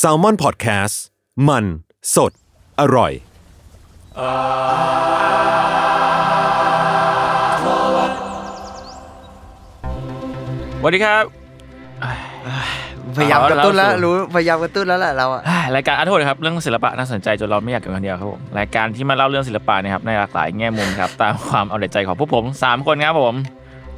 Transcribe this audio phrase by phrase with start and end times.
[0.00, 0.96] S a l ม o n PODCAST
[1.48, 1.64] มัน
[2.14, 2.32] สด
[2.80, 3.12] อร่อย
[10.80, 11.24] สวัสดีครับ
[13.16, 23.34] พยายามกระตุ้นแล้วเอาละรู้พยายามกระตุ้นแล้วแหละเราอะอ่ารายการอาร์ตโทษครับเรื่องศิลปะน่าสนใจจนเราไม่อยากอยู่คนเดียวครับผมรายการที่มาเล่าเรื่องศิลปะเนะครับในหลากหลายแง่มุมครับตามความเอาแต่ใจของพวกผมสามคนครับผม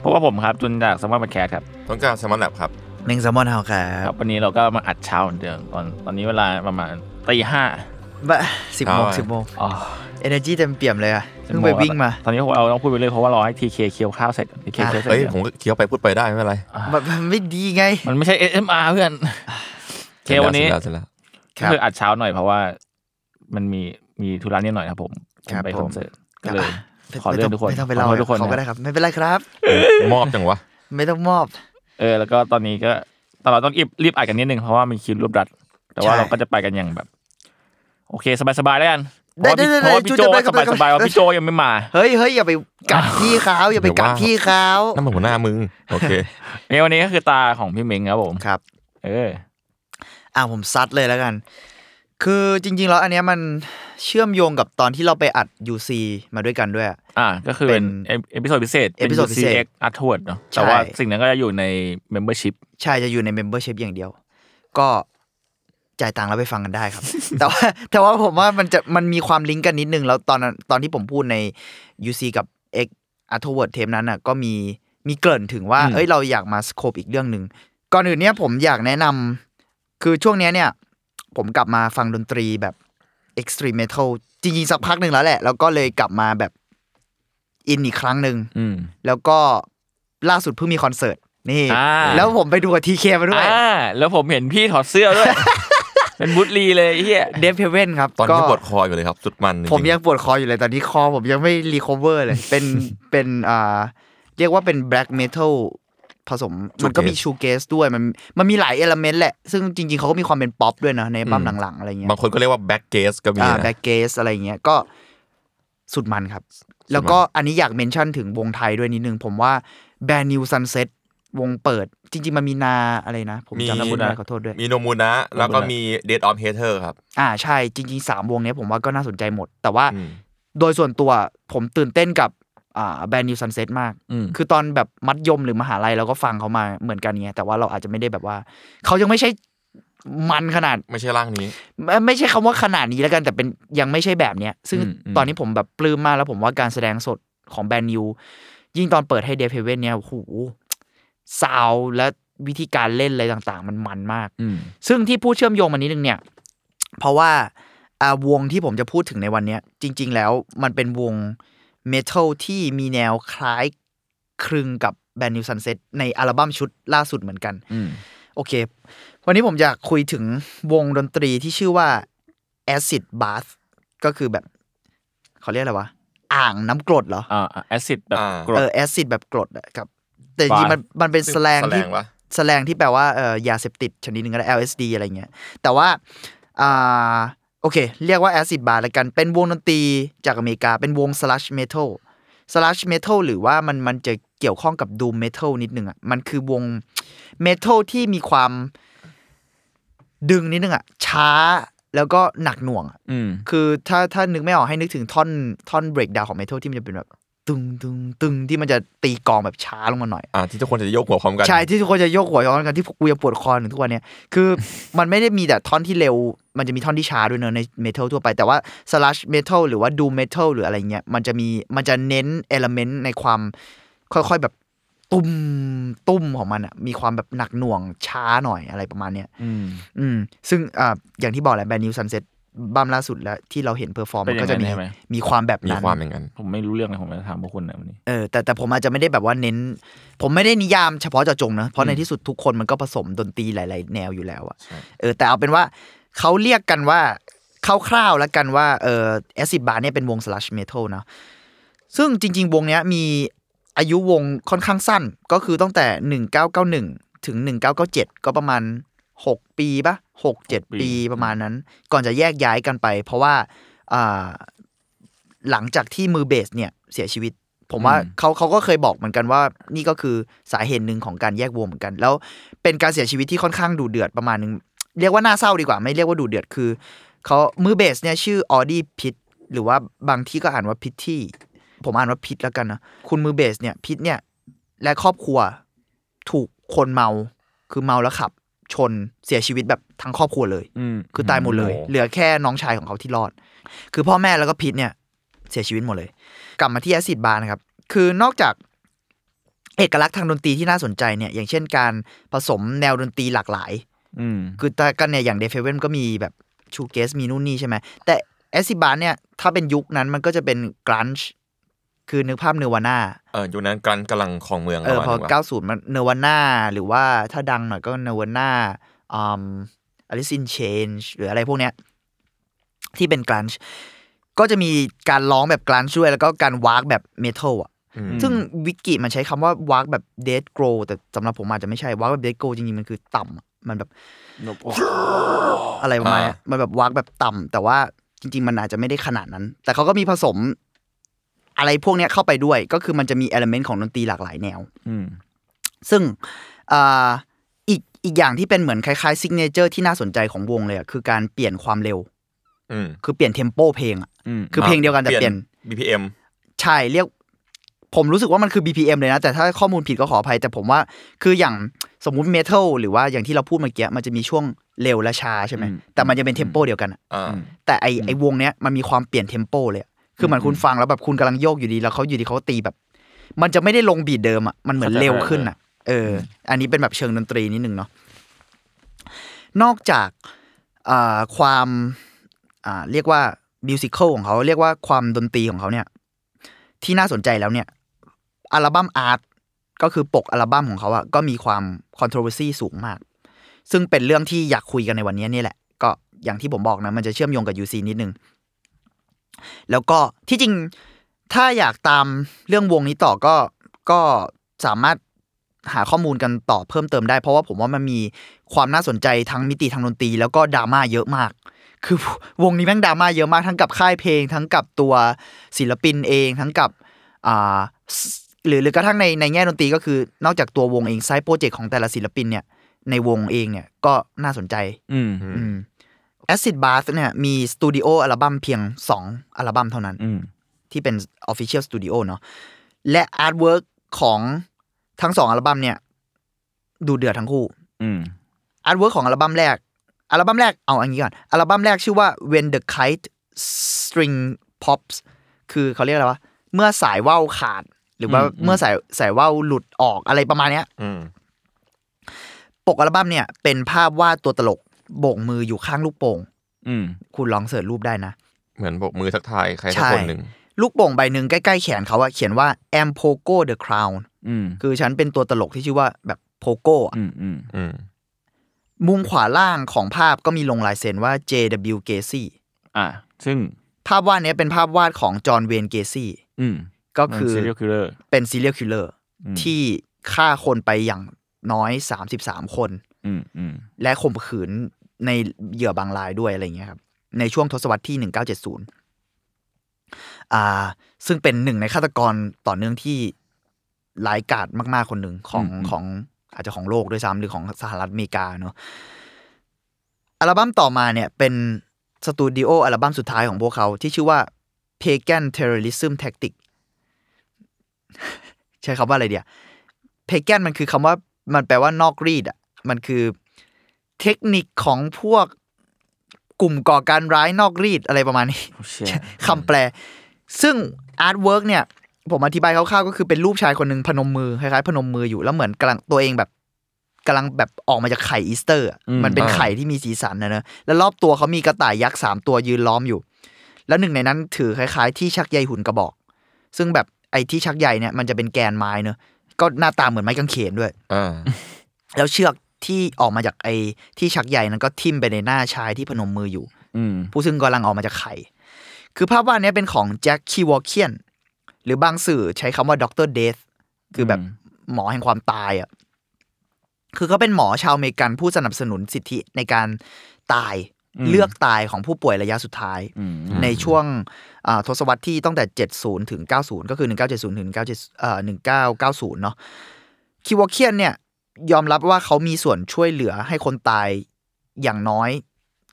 [0.02, 2.70] พบกับผมครับจุนจากสมาร์ทแคสครับต้องการสมาร์ทแลบครับ
[3.08, 6.92] หนึ่งแซลมอนเฮาครัครับบวันนี้เราก็มาอัดเช้าเหมือนเดิมตอนตอนนี้เวลาประมาณ
[7.28, 7.62] ตีห้า
[8.28, 8.40] บะ
[8.78, 9.68] สิบโมงเอาอะสิบโมงอ๋อ
[10.20, 16.54] เอเนจีเต็มเปี่ยมเลยอะเพิ่งไปวิ่งมาตอนนี้เราต้องพูดไปเลยเพราะว่าเราให้ทีเคเคี้ยวข้าวเสร็จทีเคเคี้ยวเสร็จเฮ้ยผมก็เคี้ยวไปพูดไปได้ไม่เป็นไร
[16.92, 19.12] แบบมันไม่ดีไง มันไม่ใช่ SMR เพื่อน
[20.24, 21.04] เควันนี้เสร็จแล้วเสร็จแล้ว
[21.58, 22.58] ครับ คืออัดเช้าหน่อยเพราะว่า
[23.54, 23.82] มันมี
[24.22, 25.12] มีธุระนิดหน่อยครับผม
[25.50, 26.10] ครับไปผมคอนเสิร์ต
[26.44, 26.68] ก็เลย
[27.10, 29.38] ไม่ขอเลื่อนทุกคนไม่ต้องไปเล่าขอโทษทุกคนเขาก็นะ ได้ครับ ไม่เป็นไรครับ
[30.14, 30.58] มอบจังวะ
[30.96, 31.46] ไม่ต้องมอบ
[31.98, 32.92] เออแล้วก็ตอนนี้ก็
[33.42, 35.48] ตอนเราต้องรีบรีบอัดกันนิดนึงเพราะว่ามีคิวรวบรัด
[35.94, 37.06] แต่ว่าใช่ เราก็จะไปกันอย่างแบบ
[38.10, 38.26] โอเค
[38.58, 39.00] สบายๆแล้วกัน
[39.40, 42.52] เพได้ราะว่าพี่ได้เพราะว่าพี่โจได้จุดจะไปสบายๆว่าพี่โจยังไม่มาเฮ้ยเฮ้ยอย่าไป
[42.92, 45.58] กัดพี่เขาอย่าไปกัดพี่เขานั่นมันหัวหน้ามึง
[45.92, 46.12] โอเค
[46.68, 48.60] ในวันนี้ก็คือตาของพี่เม้งครับผม ครับ
[49.04, 49.28] เออ
[50.34, 51.34] อ่าผมซัดเลยแล้วกัน
[52.24, 53.40] คือจริง ๆ แล้วอันเนี้ยมัน
[54.04, 55.90] เชื่อมโยงกับตอนที่เราไปอัด UC
[56.34, 56.86] มาด้วยกันด้วย
[57.18, 61.64] อ่า ก็คือเป็นเป็น episode พิเศษเป็น episode พิเศษ UCX a r t w o r d เนาะใช่แต่ว่าสิ่งนั้นก็จะอยู่ใน
[62.14, 64.10] membership ใช่จะอยู่ใน membership อย่างเดียว
[64.78, 64.88] ก็
[66.00, 67.04] จ่ายตังค์แล้วไปฟังกันได้ครับ
[67.38, 71.36] แต่ว่าแต่ว่าผมว่ามันจะมันมีความลิงก์กันนิดนึง แล้วตอนนั้นตอนที่ผมพูดใน
[72.10, 72.46] UC กับ
[72.86, 72.88] X
[73.34, 74.52] a r t w o r d เทปนั้นน่ะก็มี
[75.08, 77.44] มีเกริ่นถึงว่าอืมเอ้ยเราอยากมา scope อีกเรื่องหนึ่ง
[77.92, 80.68] ก่อนอื่นเนี่ยผมอยากแนะนำคือช่วงเนี้ยเนี่ย
[81.36, 82.74] ผมกลับมาฟังดนตรีแบบ
[83.40, 84.08] extreme metal
[84.42, 86.52] จริงๆ สักพักหนึ่งแล้วแหละ แล้วก็เลยกลับมาแบบ
[87.68, 88.74] อินอีกครั้งหนึ่งอืม
[89.06, 89.38] แล้วก็
[90.30, 91.16] ล่าสุดเพิ่งมีคอนเสิร์ต
[91.50, 93.68] นี่อ่าแล้วผมไปดูกับทีเคมาด้วยอ่า
[93.98, 95.28] แล้วผมเห็นพี่ถอดเสื้อด้วย
[96.18, 102.64] เป็นบุตรีเลยไอ้เฮีย Deafheaven ครับ ตอนนี้ก็ปวดคออยู่เลยครับ สุดมันจริงๆผมยังปวดคออยู่เลย ตอนนี้คอผมยังไม่ recover เลย เป็น
[103.10, 103.78] เป็นอ่า
[104.38, 105.52] เรียกว่าเป็น black metal
[106.30, 106.52] ผสม
[106.84, 108.02] มันก็มี shoegaze ด้วยมัน
[108.38, 114.76] มันมีหลาย element แหละ ซึ่งจริงๆเขาก็มีความเป็นป๊อปด้วยนะในอัลบั้มหลังๆอะไรเงี้ยบางคนก็เรียกว่าแบ gaze ก็มีอ่านะ black gaze อะไรเงี้ยก็
[115.94, 116.42] สุดมันครับ
[116.92, 119.52] แล้วก็อันนี้อยาก mention ถึงวงไทยด้วยนิดนึง ผมว่า
[120.04, 120.88] Brand New Sunset
[121.40, 122.74] วงเปิด จริง ๆ มันมีนา
[123.04, 130.10] อะไรนะ ผมจำชื่อไม่ได้ขอโทษด้วย มีโนมูนะ แล้วก็มี Death of Heather ครับ อ่าใช่จริงๆสามวงเนี้ยผมว่าก็น่าสนใจหมด แต่ว่าอืม
[130.60, 131.10] โดยส่วนตัว
[131.52, 132.30] ผมตื่นเต้นกับ
[132.78, 138.36] อ่า Brand New Sunset มาก อืม คือตอนแบบมัธยมหรือมหาลัยเราก็ฟังเขามาเหมือนกันเงี้ยแต่ว่าเราอาจจะไม่ได้แบบว่า
[138.86, 139.28] เขายังไม่ใช่
[140.30, 141.46] มันขนาด ไม่ใช่ร่างนี้
[141.84, 143.46] ไม่ไม่ใช่คำว่าขนาดนี้แล้วกันแต่เป็น
[143.80, 147.18] ยังไม่ใช่แบบเนี้ย ซึ่งอืมอืม ตอนนี้ผมแบบปลื้มมากแล้วผมว่าการแสดงสด
[147.54, 148.04] ของ Brand New
[148.76, 150.12] ยิ่งตอนเปิดให้ Deafheaven เนี่ยโอ้โห
[151.40, 152.06] sound และ
[152.46, 154.56] วิธีการเล่นอะไรต่างๆ มันมันมาก อืม
[154.88, 156.18] ซึ่งที่พูดเชื่อมโยงมานิดนึงเนี่ย
[156.98, 157.30] เพราะว่า
[158.02, 160.30] อ่าวงที่ผมจะพูดถึงในวันเนี้ยจริง ๆ แล้ว
[160.62, 161.14] มันเป็นวง
[161.88, 163.64] metal ที่มีแนวคล้าย
[164.44, 167.88] คลึงกับ Brand New Sunset ในอัลบั้มชุดล่าสุดเหมือนกันอืม
[168.36, 168.52] โอเค
[169.26, 170.24] วันนี้ผมอยากคุยถึง
[170.72, 171.88] วงดนตรีที่ชื่อว่า
[172.74, 173.48] Acid Bath
[174.04, 174.44] ก็คือแบบ
[175.42, 175.88] เขาเรียกอะไรวะ
[176.34, 179.88] อ่างน้ำกรดเหรออ่า Acid Bath อ่างกรดเออ Acid Bath กรดอะครับ
[180.34, 185.30] แต่จริงๆมันมันเป็นซึ่งสแลงที่แสลงวะแสแลงที่แปลว่าเออยาเสพติดชนิดหนึ่งก็ได้ LSD อะไรเงี้ย
[185.62, 185.88] แต่ว่า
[186.60, 187.18] อ่า
[187.62, 187.76] โอเค
[188.06, 189.80] เรียกว่า Acid Bath ละกัน เป็นวงดนตรี
[190.26, 191.88] จากอเมริกา เป็นวง Slash Metal
[192.52, 196.62] Slash Metal หรือว่ามันมันจะเกี่ยวข้องกับ Doom Metal นิดนึงอะ มันคือวง
[197.46, 198.52] Metal ที่มีความ
[200.30, 201.30] ดึงนิดนึงอะ ช้า
[201.96, 205.28] แล้วก็หนักหน่วงอะอืมคือถ้าถ้านึกไม่ออกให้นึกถึงท่อน
[205.70, 207.08] ท่อน breakdown ของ Metal ที่มันจะเป็นแบบ
[207.48, 214.02] ตึงตึงตึงที่มันจะตีกลองแบบช้าลงมาหน่อย อ่าที่ทุกคนจะโยกหัวพร้อมกัน ใช่ที่ทุกคนจะโยกหัวย้อนกันที่กูจะปวดคอถึงทุกวันเนี้ย
[214.34, 214.48] คือ
[214.98, 216.16] มันไม่ได้มีแต่ท่อนที่เร็ว
[216.58, 218.56] มันจะมีท่อนที่ช้าด้วยเนอะใน metal ทั่วไป แต่ว่า
[218.90, 223.40] sludge metal หรือว่า doom metal หรืออะไรเงี้ยมันจะมีมันจะเน้น element ในความ
[224.14, 224.54] ค่อยๆแบบ
[225.12, 225.28] ตุ้ม
[226.08, 229.64] ตุ้มของมันอะมีความแบบหนักหน่วงช้าหน่อยอะไรประมาณเนี้ยอืม
[229.98, 230.16] อืม
[230.48, 232.24] ซึ่งอ่าอย่างที่บอกแหละ Brand New Sunset
[232.74, 234.84] อัลบั้มล่าสุดแล้วที่เราเห็น perform เป็นมันก็จะมียังไงได้ไหม
[235.14, 239.56] มีความแบบมีนั้น ความอย่างนั้น ผมไม่รู้เรื่องเลยผมจะถามพวกคุณนะวันนี้ เออแต่แต่ผมอาจจะไม่ได้แบบว่าเน้น
[240.22, 245.62] ผมไม่ได้นิยามเฉพาะเจาะจงนะ เพราะในที่สุดทุกคนมันก็ผสมดนตรีหลาย ๆ แนวอยู่แล้วอะใช่ เออแต่เอาเป็นว่า
[246.18, 247.00] เขาเรียกกันว่า
[247.88, 249.06] คร่าวๆแล้วกันว่าเออ
[249.36, 251.04] Acid Bath เนี่ยเป็นวง sludge metal เนาะ
[251.96, 253.02] ซึ่งจริง ๆ วงเนี้ยมี
[253.78, 255.02] อายุวงค่อนข้างสั้น
[255.32, 256.86] ก็คือตั้งแต่หนึ่งเก้าเก้าหนึ่ง
[257.26, 258.62] ถึงหนึ่งเก้าเก้าเจ็ดก็ประมาณ
[259.26, 261.54] หกปีปะหกเจ็ดปีประมาณนั้น
[261.92, 263.34] ก่อนจะแยกย้ายกันไป เพราะว่า
[263.92, 264.26] อ่า
[265.50, 267.32] หลังจากที่มือเบสเนี่ยเสียชีวิต
[267.72, 269.40] ผมว่าเขาเขาก็เคยบอกเหมือนกันว่า
[269.76, 270.16] นี่ก็คือ
[270.52, 272.12] สาเหตุหนึ่งของการแยกวงเหมือนกัน แล้ว
[272.62, 274.52] เป็นการเสียชีวิตที่ค่อนข้างดูเดือดประมาณนึง
[275.00, 276.68] เรียกว่าน่าเศร้าดีกว่า ไม่เรียกว่าดูเดือดคือ
[277.26, 279.14] เขามือเบสเนี่ยชื่อออดี้พิท
[279.52, 279.76] หรือว่า
[280.08, 281.20] บางที่ก็อ่านว่าพิทที่
[281.84, 284.18] ผมอ่านว่าพิทแล้วกันนะคุณมือเบสเนี่ยพิทเนี่ย
[284.82, 285.38] และครอบครัว
[286.30, 287.08] ถูกคนเมา
[287.72, 288.30] คือเมาแล้วขับ
[288.74, 288.92] ชน
[289.26, 293.30] เสียชีวิตแบบทั้งครอบครัวเลยอืมคือตายหมดเลยโอ้เหลือแค่น้องชายของเขาที่รอด
[293.94, 294.92] คือพ่อแม่แล้วก็พิทเนี่ย
[295.50, 296.08] เสียชีวิตหมดเลย
[296.60, 297.60] กลับมาที่ Acid Bath นะครับ
[297.92, 298.54] คือนอกจาก
[299.78, 301.92] เอกลักษณ์ทางดนตรีที่น่าสนใจเนี่ย อย่างเช่นการ
[302.32, 303.97] ผสมแนวดนตรีหลากหลายอืม
[304.60, 306.32] คือแต่กันเนี่ยอย่าง Deafheaven ก็มีแบบ
[306.74, 307.74] shoegaze มีนู่นนี่ใช่ไหม
[308.06, 308.14] แต่
[308.50, 311.28] Acid Bath เนี่ยถ้าเป็นยุคนั้นมันก็จะเป็นกรันช์
[312.10, 312.96] คือนึกภาพเนวาน่า
[313.32, 316.38] เออยุคนั้นกันกำลังครองเมืองเออประพอมาณนั้นว่ะ90มันเนวาน่า
[316.72, 318.48] หรือว่าถ้าดังหน่อยก็เนวาน่า
[319.14, 319.42] อืม
[320.10, 321.72] อลิซินเชนจ์หรืออะไรพวกเนี้ย
[322.98, 323.58] ที่เป็นกรันช์
[324.38, 324.70] ก็จะมี
[325.10, 328.32] การร้องแบบกรันช์ด้วย แล้วก็การวากแบบเมทัลอะอืมซึ่ง
[328.66, 333.90] วิกิมันใช้คำว่าวากแบบเด d โกรแต่สำหรับผมอาจจะไม่ใช่วากแบบเด d โกรจริงๆ มันคือต่ำอะ มันแบบ
[334.46, 334.70] นบโอ้
[335.82, 337.78] อะไรประมาณเนี้ยอ่ามัมันแบบวากแบบต่ำแต่ว่า
[338.20, 340.36] จริง ๆ มันอาจจะไม่ได้ขนาดนั้น แต่เขาก็มีผสม
[341.58, 345.04] อะไรพวกเนี้ยเข้าไปด้วย ก็คือมันจะมี element ของดนตรีหลากหลายแนวอืม
[345.90, 346.02] ซึ่ง
[346.72, 347.08] อ่า
[347.70, 351.98] อีกอีกอย่างที่เป็นเหมือนคล้ายๆ signature ที่น่าสนใจของวงเลยอะคือการเปลี่ยนความเร็ว
[352.72, 355.34] อืมคือเปลี่ยน tempo เพลงอะอืมคือเพลงเดียวกันแต่เปลี่ยน
[355.68, 356.02] BPM
[356.60, 357.06] ใช่เรียก
[357.94, 360.80] ผมรู้สึกว่ามันคือ BPM เลยนะ แต่ถ้าข้อมูลผิดก็ขออภัย แต่ผมว่า
[361.22, 361.54] คืออย่าง
[362.06, 364.44] สมมุติ metal หรือว่าอย่างที่เราพูดเมื่อกี้มันจะมีช่วง
[364.82, 365.64] เร็วและช้าใช่ไหม
[365.94, 367.32] แต่มันจะเป็น tempo เดียวกันอะอ่า
[367.66, 372.74] แต่ไอไอวงเนี้ยมันมีความเปลี่ยน tempo เลยอะคือเหมือนคุณฟังแล้วแบบคุณกำลังโยกอยู่ดีแล้วเขาอยู่ดีเขาตีแบบ
[373.42, 375.56] มันจะไม่ได้ลง beat เดิมอะมันเหมือนเร็วขึ้นอะ
[375.88, 376.10] เออ
[376.50, 377.88] อันนี้เป็นแบบเชิงดนตรีนิดนึงเนาะ
[379.62, 380.08] นอกจาก
[380.90, 381.68] อ่าความ
[382.66, 383.20] อ่าเรียกว่า
[383.68, 385.86] musical ของเขาเรียกว่าความดนตรีของเขาเนี่ย
[386.84, 387.66] ที่น่าสนใจแล้วเนี่ย
[388.52, 389.20] อัลบั้ม art
[389.82, 391.62] ก็คือปกอัลบั้มของเขาอะก็มีความ
[391.98, 392.98] controversy สูงมาก
[393.70, 395.90] ซึ่งเป็นเรื่องที่อยากคุยกันในวันนี้นี่แหละ ก็
[396.24, 398.12] อย่างที่ผมบอกนะ มันจะเชื่อมโยงกับ UC นิดนึง
[399.70, 399.98] แล้วก็
[400.28, 400.54] ที่จริง
[401.34, 402.06] ถ้าอยากตาม
[402.48, 403.34] เรื่องวงนี้ต่อก็
[403.90, 404.00] ก็
[404.66, 404.96] สามารถ
[405.72, 408.00] หาข้อมูลกันต่อเพิ่มเติมได้ เพราะว่าผมว่ามันมี
[408.54, 411.30] ความน่าสนใจทั้งมิติทางดนตรี แล้วก็ดราม่าเยอะมาก
[411.84, 411.98] คือ
[412.42, 414.94] วงนี้แม่งดราม่าเยอะมากทั้งกับค่ายเพลง ทั้งกับตัว
[415.58, 416.70] ศิลปินเอง ทั้งกับ
[417.26, 417.58] อ่า
[418.48, 422.44] หรือหรือกระทั่งในในแง่ดนตรีก็คือนอกจากตัววงเอง side project ของแต่ละศิลปินเนี่ย
[422.90, 424.54] ในวงเองเนี่ยก็น่าสนใจ
[424.92, 425.54] อืมอืม
[426.34, 428.60] Acid Bath เนี่ยมีสตูดิโออัลบั้มเพียง
[429.00, 430.18] 2 อัลบั้มเท่านั้น อืม
[430.72, 430.94] ที่เป็น
[431.32, 432.20] Official Studio เนาะ
[432.90, 433.62] และ artwork
[434.00, 434.20] ของ
[435.02, 435.76] ทั้งสองอัลบั้มเนี่ย
[436.88, 437.44] ดูเดือดทั้งคู่
[437.82, 437.98] อืม
[438.66, 439.56] artwork ของอัลบั้มแรก
[440.10, 443.06] อัลบั้มแรกเอาอันนี้ก่อน อัลบั้มแรกชื่อว่า When the Kite
[443.50, 444.16] String
[444.64, 444.96] Pops
[445.52, 446.20] คือเขาเรียกอะไรวะ
[446.54, 447.62] เมื่อสายว่าวขาด
[447.98, 450.98] หรือว่าอืมเมื่อสายสายว่าวหลุดออกอะไรประมาณเนี้ยอืม
[452.66, 454.60] ปกอัลบั้มเนี่ย เป็นภาพวาดตัวตลก
[455.00, 456.18] โบกมืออยู่ข้างลูกโป่ง
[456.68, 456.84] อืม
[457.16, 458.12] คุณลองเสิร์ชรูปได้นะ
[458.56, 460.20] เหมือนโบกมือทักทายใครสักใช่คนหนึ่ง
[460.60, 462.48] ลูกโป่งใบหนึ่งใกล้ๆแขนเขาอะเขียนว่า
[462.80, 463.94] am pogo the crown
[464.28, 467.72] อืมคือฉันเป็นตัวตลกที่ชื่อว่าแบบโพโก้อะอืมอืมอืม
[468.86, 471.76] มุมขวาล่างของภาพก็มีลงลายเซ็นว่า J.W.
[471.88, 472.22] Gacy
[472.76, 472.86] อะ
[473.24, 473.38] ซึ่ง
[473.88, 476.56] ภาพวาดเนี้ยเป็นภาพวาดของ John Wayne Gacy อืม
[476.98, 478.90] ก็คือ serial killer เป็น serial killer
[479.24, 479.60] อืมที่
[480.12, 481.02] ฆ่าคนไปอย่าง
[481.52, 481.72] น้อย
[482.14, 482.70] 33คน
[483.06, 483.52] อืมอืม
[483.82, 484.50] และข่มขืน
[485.06, 485.10] ใน
[485.54, 486.80] เหยื่อบางรายด้วยอะไรอย่างเงี้ยครับ
[487.18, 487.96] ในช่วงทศวรรษที่
[489.00, 490.64] 1970อ่า
[491.06, 492.14] ซึ่งเป็นหนึ่งในฆาตกร
[492.46, 492.98] ต่อเนื่องที่
[494.06, 495.84] ร้ายกาจมาก ๆ คนหนึ่งของของ
[496.34, 498.54] อาจจะของโลกด้วยซ้ำหรือของสหรัฐอเมริกาเนาะ
[500.20, 501.34] อัลบั้มต่อมาเนี่ยเป็น
[502.06, 504.18] สตูดิโออัลบั้มสุดท้ายของพวกเขาที่ชื่อว่า
[504.82, 506.32] Pagan Terrorism Tactic
[508.62, 509.26] ใช้คำว่าอะไรเดียว
[510.06, 510.94] เพแกนมันคือคำว่า
[511.34, 512.36] มันแปลว่านอกรีดอะ
[512.68, 513.02] มันคือ
[514.00, 515.26] เทคนิคของพวก
[516.40, 518.40] กลุ่มก่อการร้ายนอกรีดอะไรประมาณนี้
[518.86, 519.56] เชี่ยคำแปล
[520.42, 520.56] ซึ่ง
[521.00, 521.62] artwork เนี่ย
[522.10, 526.30] ผมอธิบายคร่าวๆก็คือเป็นรูปชายคนหนึ่งพนมมือคล้ายๆพนมมืออยู่แล้วเหมือนกำลังตัวเองแบบ
[527.06, 533.00] กำลังแบบออกมาจากไข่อีสเตอร์อะมันเป็นไข่ที่มีสีสันนะเนอะแล้วรอบตัวเขามีกระต่ายยักษ์สามตัวยืนล้อมอยู่
[533.68, 535.92] แล้วหนึ่งในนั้นถือคล้าย ๆ ที่ชักใยหุ่นกระบอก
[536.56, 538.96] ซึ่งแบบ ไอ้ที่ชักใยเนี่ยมันจะเป็นแกนไม้เนอะ
[539.40, 541.12] ก็หน้าตาเหมือนไม้กางเขนด้วยอ่า
[541.96, 542.34] แล้วเชือก
[542.66, 543.54] ที่ออกมาจากไอ้
[543.98, 546.44] ที่ชักใยนั้นก็ทิ่มไปในหน้าชายที่พนมมืออยู่
[546.76, 548.14] อืมผู้ซึ่งกำลังออกมาจากไข่
[548.96, 550.92] คือภาพวาดเนี้ยเป็นของ Jack Kevorkian
[551.64, 553.36] หรือบางสื่อใช้คำว่า Doctor Death
[553.94, 554.20] คือแบบ
[554.72, 555.68] หมอแห่งความตายอะ
[556.96, 559.68] คือเขาเป็นหมอชาวอเมริกันผู้สนับสนุนสิทธิในการ
[560.34, 560.54] ตาย
[561.10, 563.84] เลือกตายของผู้ป่วยระยะสุดท้ายอืมในช่วง
[564.46, 565.44] อ่าทศวรรษที่ตั้งแต่
[565.78, 568.18] 70 ถึง 90 ก็คือ 1970 ถึง97เอ่อ
[568.70, 569.34] 1990 เนาะ
[570.26, 570.94] Kevorkian เนี่ย
[571.52, 573.88] ยอมรับว่าเขามีส่วนช่วยเหลือให้คนตาย
[574.62, 575.10] อย่างน้อย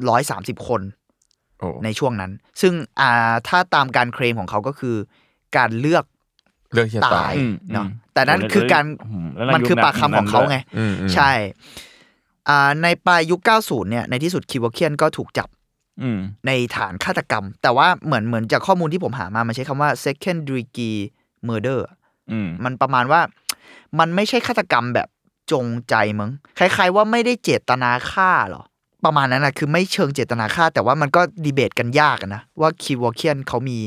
[0.04, 0.82] 130คน
[1.60, 4.96] โอ้ในช่วงนั้น ซึ่งอ่าถ้าตามการเคลมของเขาก็คือ
[5.58, 6.04] การเลือก
[6.74, 11.32] เรื่องที่จะตาตายยอืมเนาะอืมแต่นั่นคือการอืมแล้วมันคือปากคำของเขาไงอืมอืมใช่
[12.50, 15.50] อ่าในปลายยุค 90 เนี่ย ในที่สุดคิวเคียนก็ถูกจับ
[16.02, 21.00] อืมในฐานฆาตกรรม แต่ว่าเหมือนเหมือนจากข้อมูลที่ผมหามา มันใช้คำว่า second degree
[21.48, 21.80] murder
[22.32, 23.22] อืมมันประมาณว่า
[24.00, 25.08] มันไม่ใช่ฆาตกรรมแบบ
[25.52, 28.64] จงใจมั้งคล้าย ๆ ว่าไม่ได้เจตนาฆ่าหรอ
[29.06, 33.78] ประมาณนั้นนะคือไม่เชิงเจตนาฆ่า แต่ว่ามันก็ดีเบตกันยากอะนะ ว่าคิวเคียนเขามี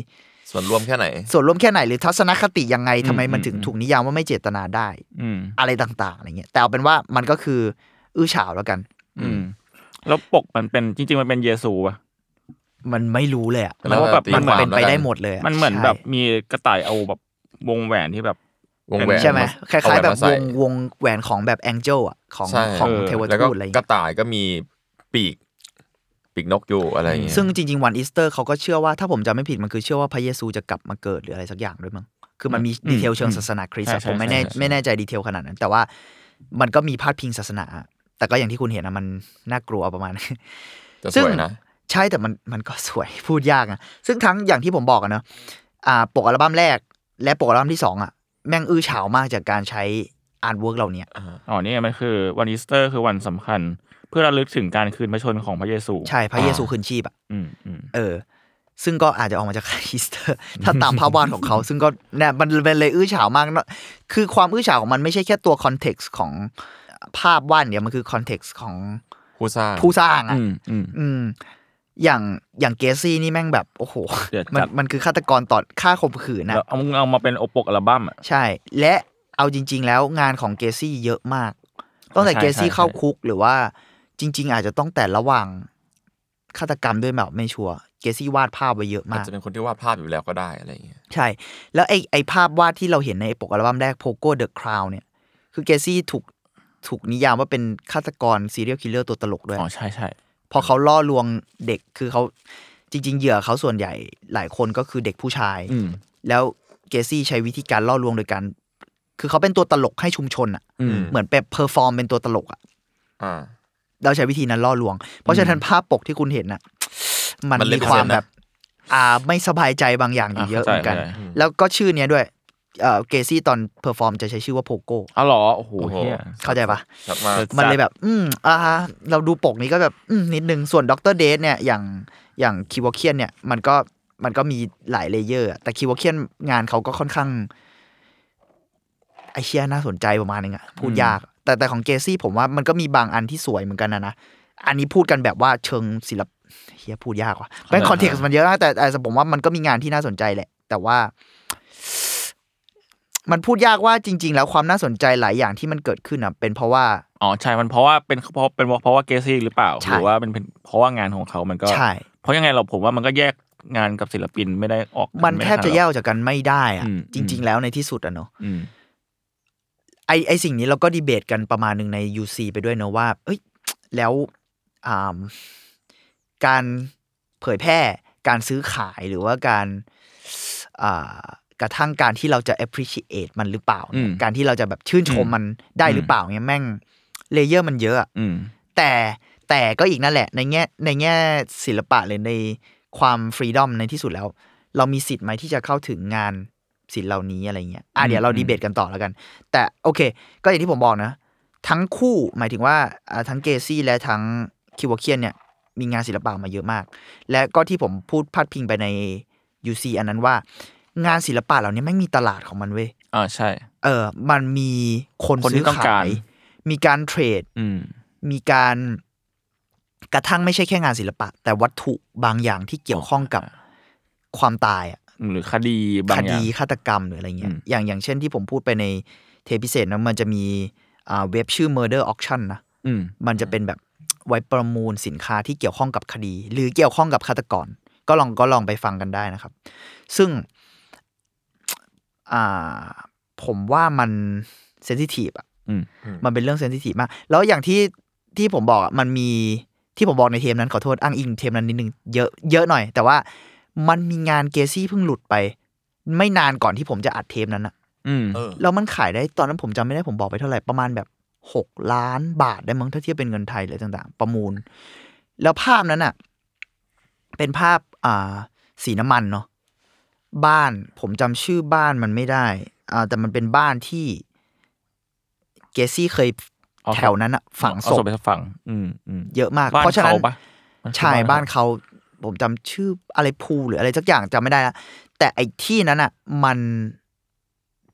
[0.51, 4.89] ส่วนรวมแค่ไหน ส่วนร่วมแค่ไหนหรือทัศนคติยังไงทำไมมันอืมถึงอืมถูกนิยามว่าไม่เจตนาได้
[5.21, 7.61] อืมอะไรต่าง ๆอะไรเงี้ยแต่เอาเป็นว่ามันก็คือ
[8.19, 8.79] อื้อฉาวแล้วกัน
[9.21, 9.41] อืม
[10.09, 11.95] แล้วปกมันเป็นจริง ๆ มันเป็นเยซูป่ะ
[12.93, 16.21] มันไม่รู้เลยอะแล้วแบบมันมันเหมือนเป็นไปได้หมดเลยอะมันเหมือนใช่แบบมี
[16.53, 17.21] กระต่ายเอาแบบ
[17.69, 18.37] วงแหวนที่แบบ
[18.93, 24.43] วงแหวนใช่ไหมคล้ายๆ แบบเอวหนงมใส่วงแหวนของแบบแองเจิลอะของใช่ของเออเทวแล้วก็ทูตอะไรกเงี้ระยต่ายก็มี
[25.15, 25.35] ปีก
[26.35, 32.07] ปีกนกอยู่อะไรอย่างเงี้ยซึ่งจริงๆวันอีสเตอร์เขาก็เชื่อว่าถ้าผมจำไม่ผิดมันคือเชื่อว่าพระเยซูจะกลับมาเกิดหรืออะไรสักอย่างด้วยมั้ง
[32.41, 35.81] คือมันมีอืมดีเทลเชิงอืมศาสนาคริสต์ใช่อะใช่ผมไม่แน่ใช่ใช่ไม่แน่ใจดีเทลขนาดนั้น แต่ว่า
[36.61, 37.67] มันก็มีพาดพิงศาสนา
[38.19, 39.05] แต่ก็อย่างที่คุณเห็นนะมัน
[39.51, 40.13] น่ากลัวประมาณ
[41.03, 41.51] จะซึ่สงวยนะ
[41.93, 45.23] ใช่แต่มันมันก็สวยพูดยากอะซึ่งทั้งอย่างที่ผมบอกอะเนอะ
[45.87, 46.79] อ่าปกอัลบั้มแรก
[47.25, 48.11] และปกอัลบั้มที่สองอะ
[48.49, 49.83] แม่งอื้อฉาวมากจากการใช้
[50.45, 51.09] artwork เหล่าเนี้ย
[51.49, 53.61] อ๋อนี่มันคือวันอีสเตอร์คือวันสำคัญ
[54.11, 58.15] เพื่อระลึกถึงการคืนพระชนม์ของพระเยซู ใช่พระเยซูคืนชีพอะอืมอืมเออ
[58.85, 63.69] ซึ่งก็อาจจะออกมาจากอีสเตอร์ ถ้าตามภาพวาดของเขา ซึ่งก็เนี่ยมันเป็นเลยอื้อฉาวมากเนอะ
[64.13, 66.31] คือความอื้อฉาวของมันไม่ใช่แค่ตัว context ของ
[67.19, 68.75] ภาพวาดเนี่ยมันคือคอนเท็กซ์ของ
[69.39, 71.23] ผู้สร้างผู้สร้างอะอืมอืมอืม
[72.05, 72.23] อย่าง
[72.61, 73.97] อย่างเกซี่นี่แม่งแบบ โอ้โห
[74.31, 78.45] เดือดจัดมันมันคือฆาตกรต่อฆ่าข่มขืนนะแล้วเอามึงเอามาเป็นโอปกอัลบั้มอะใช่
[78.81, 78.95] และ
[79.37, 81.53] เอาจริง ๆ แล้วงานของเกซี่เยอะมาก
[82.15, 83.55] ตั้งแต่ใช่เกซี่ใช่เข้าใช่คุกหรือว่า
[84.21, 85.47] จริง ๆ อาจจะต้องแต่ระหว่าง
[86.59, 91.27] ฆาตกรรมด้วยแบบไม่ชัวร์เกซี่วาดภาพไว้เยอะอาจมากจะเป็นคนที่วาดภาพอยู่แล้วก็ได้อะไรอย่างเงี้ยใช่
[91.75, 95.05] แล้วไอไอภาพวาดที่เราเห็นในปกอัลบั้มแรก Pogo the Crown เนี่ย
[95.55, 96.25] คือ Gacy ถูก
[96.89, 100.09] ถูกนิยามว่าเป็นฆาตกร serial killer ตัวตลกด้วยอ๋อใช่ใช่
[100.53, 101.25] พอเขาล่อลวง
[101.67, 102.23] เด็กคือเขา
[102.93, 103.93] จริง ๆ เหยื่อเขาส่วนใหญ่
[104.35, 105.89] หลายคนก็คือเด็กผู้ชายอืม
[106.29, 106.43] แล้ว
[106.91, 108.43] Gacy ใช้วิธีการล่อลวงโดยการ
[109.21, 112.61] คือเขาเป็นตัวตลกให้ชุมชนอะอืมเหมือนแบบ perform เป็นตัวตลกอะ
[113.23, 113.41] อ่า
[114.05, 116.61] เราใช้วิธีนั้นล่อลวง เพราะฉะนั้นภาพปกที่คุณเห็นน่ะ
[117.51, 118.27] มันมันมีความ represent นะแบบ
[118.95, 122.25] อ่าไม่สบายใจบางอย่างอยู่อะเยอะเหมือนกันเข้าใจเข้าใจแล้วก็ชื่อเนี้ยด้วย
[122.81, 128.55] เอ่อ Gacy ตอน perform จะใช้ชื่อว่า Pogo อ๋อเหรอโอ้โหโอ้โหเฮียเข้าใจปะชัดมากมันเลยแบบ อืมอ่า
[129.11, 131.83] เราดูปกนี้ก็แบบอืมนิดนึง ส่วน Doctor Death เนี่ยอย่าง
[132.41, 133.75] อย่าง Kevorkian เนี่ย มันก็
[134.25, 134.59] มันก็มี
[134.93, 136.17] หลาย layer อะแต่ Kevorkian
[136.51, 137.29] งานเขาก็ค่อนข้าง
[139.33, 144.15] ไอเดียน่าสนใจประมาณนึงอะพูดยาก แต่แต่ของ Gacy ผมว่ามันก็มีบางอันที่สวยเหมือนกันนะนะ
[144.67, 146.29] อันนี้พูดกันแบบว่าเชิงศิลปะ
[146.79, 150.97] เฮียพูดยากว่ะเป็น context มันเยอะมากแต่แต่ผมว่ามันก็มีงานที่น่าสนใจแหละ แต่ว่า
[153.33, 156.85] มันพูดยากว่าจริง ๆ แล้วความน่าสนใจหลายอย่างที่มันเกิดขึ้นอะเป็นเพราะว่า
[157.23, 161.91] อ๋อใช่มันเพราะว่าเป็นเพราะเป็นเพราะว่าเกซี่หรือเปล่าใช่หรือว่าเป็นเป็นเพราะว่างานของเขามันก็ใช่
[162.23, 163.35] เพราะยังไงเราผมว่ามันก็แยก
[163.77, 168.61] งานกับศิลปินไม่ได้ออกมันแทบจะแยกไออกจากกันไม่ได้อะอืมจริง ๆ แล้วในที่สุดอะเนาะอืม
[170.07, 173.39] ไอไอสิ่งนี้เราก็ดีเบตกันประมาณหนึ่งใน UC ไปด้วยเนอะว่า เอ้ย
[173.97, 174.13] แล้ว
[174.87, 175.17] อ่า
[176.47, 176.65] การ
[177.41, 177.81] เผยแพร่
[178.29, 179.67] การซื้อขายหรือว่าการ
[180.83, 181.23] อ่า
[181.61, 185.43] กระทั่งการที่เราจะ appreciate มันหรือเปล่าเนี่ยอืมการที่เราจะแบบชื่นชมอืมมัน
[185.79, 186.63] ได้อืมหรือเปล่าเนี่ยแม่ง
[187.33, 188.35] layer มันเยอะอะอืม
[188.77, 188.91] แต่
[189.49, 191.15] แต่ก็อีกนั่นแหละ ในแง่ในแง่
[191.65, 192.33] ศิลปะหรือใน
[192.99, 194.27] ความ freedom ในที่สุดแล้ว
[194.77, 196.33] เรามีสิทธิ์ไหมที่จะเข้าถึงงาน
[196.95, 199.13] ศิลป์เหล่านี้อะไรเงี้ยอะเดี๋ยวเราดีเบตกันต่อแล้วกัน
[199.53, 200.01] แต่โอเค
[200.45, 201.13] ก็อย่างที่ผมบอกนะ
[201.69, 202.77] ทั้งคู่หมายถึงว่า
[203.11, 204.23] อ่าทั้ง Gacy และทั้ง
[204.79, 205.35] Kevorkian เนี่ย
[205.79, 206.85] มีงานศิลปะมาเยอะมาก
[207.31, 208.87] และก็ที่ผมพูดพาดพิงไปใน
[209.71, 210.35] UC อันนั้นว่า
[211.07, 213.49] งานศิลปะเหล่านี้ไม่งมีตลาดของมันเว้ยอ่าใช่
[213.85, 214.73] เออ มันมี
[215.27, 216.09] คนคนที่ซื้อต้องกาขาร ย
[216.71, 217.79] มีการเทรด อืม
[218.31, 218.77] มีการ
[220.15, 221.93] กระทั่งไม่ใช่แค่งานศิลปะ แต่วัตถุ
[222.25, 223.43] บางอย่างที่เกี่ยวข้องกับ
[224.39, 225.01] ความตายอะ
[225.31, 225.77] หรือคดี
[226.09, 228.85] บางคอย่าดีง ฆาตกรรมหรืออะไรเงี้ย อืม อย่างอย่างเช่นที่ผมพูดไปใน
[229.45, 230.45] เทปพิเศษนะมันจะมี
[231.11, 233.79] อ่าเว็บชื่อ Murder Auction นะ อืม มันจะเป็นแบบ
[234.29, 237.67] ไว้ประมูลสินค้าที่เกี่ยวข้องกับคดี หรือเกี่ยวข้องกับฆาตกร
[238.09, 239.53] ก็ลองก็ลองไปฟังกันได้นะครับ
[240.17, 240.31] ซึ่ง
[242.33, 242.83] อ่า
[243.45, 244.11] ผมว่ามัน
[244.85, 245.83] เซนซิทีฟอะอืม
[246.25, 247.81] มันเป็นเรื่องเซนซิทีฟมาก แล้วอย่างที่
[248.39, 249.31] ที่ผมบอกอะมันมี
[249.97, 253.17] ที่ผมบอกในเทปนั้นขอโทษอ้างอิงเทปนั้นนิดนึงเยอะเยอะหน่อย แต่ว่า
[253.89, 255.35] มันมีงานเกซี่เพิ่งหลุดไป
[256.17, 257.75] ไม่นานก่อนที่ผมจะอัดเทปนั้นอะ
[258.09, 261.09] อืมเออแล้วมันขายได้ตอนนั้นผมจำไม่ได้ผมบอกไปเท่าไหร่ประมาณแบบ
[261.55, 264.53] หกล้านบาทได้มั้งถ้าเทียบเป็นเงินไทยเลยต่าง ๆ ประมูล
[265.43, 266.15] แล้วภาพนั้นอะ
[267.39, 268.33] เป็นภาพอ่า
[268.85, 269.45] สีน้ำมันเนาะ
[270.47, 272.47] บ้าน ผมจำชื่อบ้านมันไม่ได้
[272.93, 274.07] อ่าแต่มันเป็นบ้านที่
[275.73, 276.29] เกซี่เคย
[276.83, 280.35] เอาแถวนั้นอะฝังเอาศศพพไปฝัง อืมอืมเยอะมาก บ้านเพราะฉะนั้นเขาปะ
[280.85, 281.65] มันคือใช่บ้านเขา
[282.25, 284.75] ผมจำชื่ออะไรภูหรืออะไรสักอย่างจำไม่ได้ละ
[285.19, 286.11] แต่ไอ้ที่นั้นอะ
[286.45, 286.59] มัน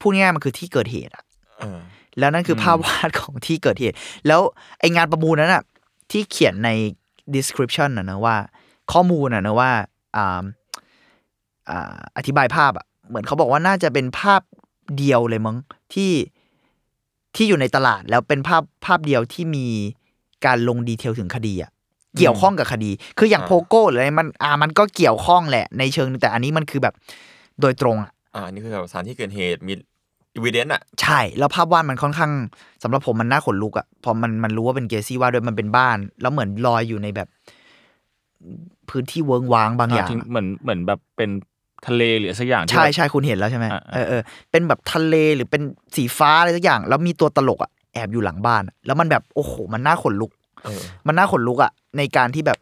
[0.01, 1.25] พูดง่ายๆมันคือที่เกิดเหตุอะ
[1.59, 1.79] เออ
[2.19, 3.95] แล้วนั่นคือภาพวาดของที่เกิดเหตุ
[4.27, 4.41] แล้ว
[4.81, 5.63] ไองานประมูลนั้นอะ
[6.11, 6.71] ที่เขียนใน
[7.35, 8.37] description นะนะว่า
[8.93, 9.71] ข้อมูลนะนะว่า
[10.17, 10.43] อ่า
[11.71, 14.43] อ่าอธิบายภาพอะเหมือนเขาบอกว่าน่าจะเป็นภาพ
[14.99, 15.57] เดียวเลยมั้ง
[15.95, 16.13] ที่
[17.37, 19.67] ที่อยู่ในตลาดแล้วเป็นภาพภาพเดียวที่มี
[20.47, 21.71] การลงดีเทลถึงคดีอะ
[22.19, 26.95] เกี่ยวข้องกับคดี คืออย่างอ่าโพโก้หรืออะไรมันอ่ามันก็เกี่ยวข้องแหละในเชิงนึงแต่อันนี้มันคือแบบ
[27.61, 29.73] โดยตรงอะอ่าอันนี่คือแบบสถานที่เกิดเหตุมี
[30.35, 32.33] อีวิเดนต์อะใช่ แล้วภาพวาดมันค่อนข้าง
[32.83, 37.29] สำหรับผมมันน่าขนลุกอะพอมันมันรู้ว่าเป็นเกซี่วาดด้วยมันเป็นบ้าน แล้วเหมือนลอยอยู่ในแบบ
[38.91, 41.31] พื้นที่เวิงว้างบางอย่างทิ้เหมือนเหมือนแบบเป็น
[41.87, 45.63] ทะเลหรือสักอย่างที่ใช่แบบใช่คุณเห็นแล้วใช่ไหมอ่าเออเออเป็นแบบทะเลหรือเป็น
[45.97, 50.31] สีฟ้าอะไรสักอย่าง แล้วมีตัวตลกอะแอบอยู่หลังบ้านอะแล้วมันแบบโอ้โห มันน่าขนลุก
[50.65, 52.59] เออมันน่าขนลุกอะในการที่แบบ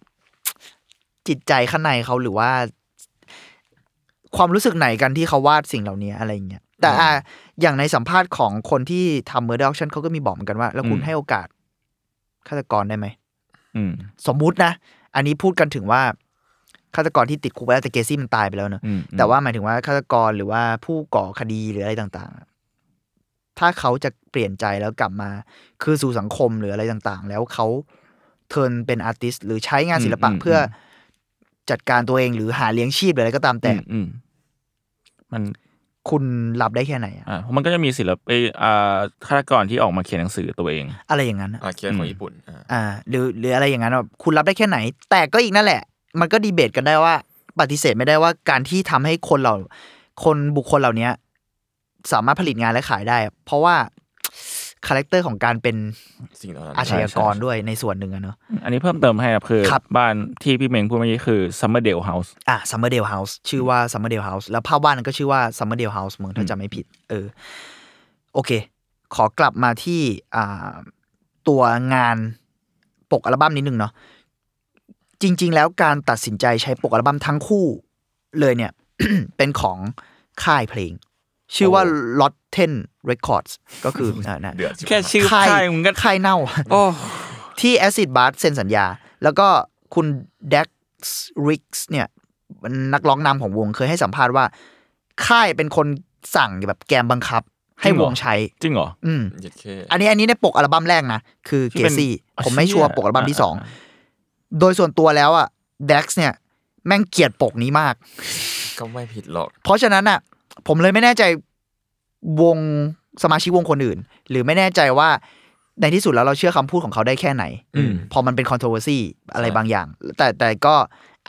[1.28, 2.50] จิตใจข้างในเขาหรือว่า
[4.36, 7.10] ความรู้สึกไหนกันที่เขาวาดสิ่งเหล่านี้อะไรอย่างเงี้ยแต่อะ
[7.60, 11.46] อย่างในสัมภาษณ์ของคนที่ทำเมอร์ดอ c ชั่นเขาก็มีบอกเหมือนกันว่า แล้วคุณให้โอกาส
[12.48, 13.06] ฆาตกรได้ไหม
[13.76, 13.92] อืม
[14.26, 14.72] สมมุตินะ
[15.14, 16.02] อันนี้พูดกันถึงว่า
[16.94, 22.46] ฆาตกรที่ติดคุกไปแล้วแต่เกซี่มันตายไปแล้วเนอะอืมแต่ว่าหมายถึงว่าฆาตกรหรือว่าผู้ก่อคดีหรืออะไรต่างๆอะ
[23.58, 25.30] ถ้าเขาจะเปลี่ยนใจแล้วกลับมา
[25.82, 27.66] คือสู่สังคมหรืออะไรต่างๆ แล้วเขา
[28.48, 30.60] เทิร์นเป็นอาร์ติสหรือใช้งานศิลปะเพื่ออ
[31.70, 34.06] จัดการตัวเองหรือหาเลี้ยงชีพหรืออะไรก็ตามแต่อืมอืม
[35.32, 35.42] มัน
[36.10, 36.24] คุณ
[36.62, 38.24] รับได้แค่ไหนอะอ่าเพราะมันก็จะมีศิลปะ
[38.62, 44.78] อ่าฆาตกรที่ออกมาเขียนหนังสือตัวเอง อะไรอย่างนั้นอะอ่าเคสของญี่ปุ่นอ่าอ่าหรือหรืออะไรอย่างนั้นอะคุณรับได้แค่ไหน
[45.10, 45.82] แต่ก็อีกนั่นแหละ
[46.20, 47.14] มันก็ดีเบตกันได้ว่า
[47.60, 49.54] ปฏิเสธไม่ได้ว่าการที่ทำให้คนเรา
[50.24, 51.08] คนบุคคลเหล่านี้
[52.12, 53.76] สามารถผลิตงานและขายได้ เพราะว่า
[54.86, 55.76] character ของการเป็น
[56.40, 67.26] สิ่งเหล่านั้นอาชญากรใช่ด้วยในส่วนหนึ่งอะเนอะอันนี้เพิ่มเติมให้ครับคือครับบ้านที่พี่เมงพูดเมื่อกี้คือ Summerdale House อะ Summerdale House ชื่อว่า Summerdale House แล้วภาพวาดนั้นก็ชื่อว่า Summerdale House มึงถ้าจำไม่ผิด เออ
[68.34, 68.50] โอเค
[69.14, 70.00] ขอกลับมาที่
[70.36, 70.72] อ่า
[71.48, 71.62] ตัว
[71.94, 72.16] งาน
[73.12, 73.92] ปกอัลบั้มนิดนึงเนาะ
[75.22, 77.66] จริง ๆ แล้วการตัดสินใจใช้ปกอัลบั้มทั้งคู่
[78.40, 78.72] เลยเนี่ย
[79.36, 79.78] เป็นของ
[80.44, 80.92] ค่ายเพลง
[81.54, 81.82] ชื่อว่า
[82.20, 82.72] Lotten
[83.10, 83.52] Records
[83.84, 86.36] ก็คืออ่านะเดือดชิบแค่ชื่อค่ายค่ายมึงก็ค่ายเน่า
[86.70, 86.82] โอ้
[87.60, 88.86] ที่ Acid b a r เซ็นสัญญา
[89.22, 89.48] แล้วก็
[89.94, 90.06] คุณ
[90.52, 90.68] Dex
[91.48, 92.06] Riggs เนี่ย
[92.94, 94.44] นักร้องนำของวงเคยให้สัมภาษณ์ว่า
[95.26, 95.86] ค่ายเป็นคน
[96.36, 97.42] สั่งแบบแกมบังคับ
[97.82, 103.68] ให้วงใช้ จริงเหรอ อืมเย็ดเคอันนี้อันนี้ในปกอัลบั้มแรกนะ คือที่เกเป็นซี่อะผมไม่ชัวร์เชี่ยปกอัลบั้มที่สองอ่า
[104.58, 105.48] โดยส่วนตัวแล้วอะ
[105.90, 106.32] Dex เนี่ย
[106.86, 107.94] แม่งเกลียดปกนี้มาก
[108.78, 110.18] ก็ไม่ผิดหรอก เพราะฉะนั้นอะ
[110.66, 111.22] ผมเลยไม่แน่ใจ
[112.42, 112.58] วง
[113.22, 113.98] สมาชิกวงคนอื่น
[114.30, 115.08] หรือไม่แน่ใจว่า
[115.80, 117.44] ในที่สุดแล้วเราเชื่อคำพูดของเขาได้แค่ไหน
[117.76, 118.98] อืมพอมันเป็น controversy
[119.32, 119.86] อะไรใช่บางอย่าง
[120.18, 120.74] แต่แต่ก็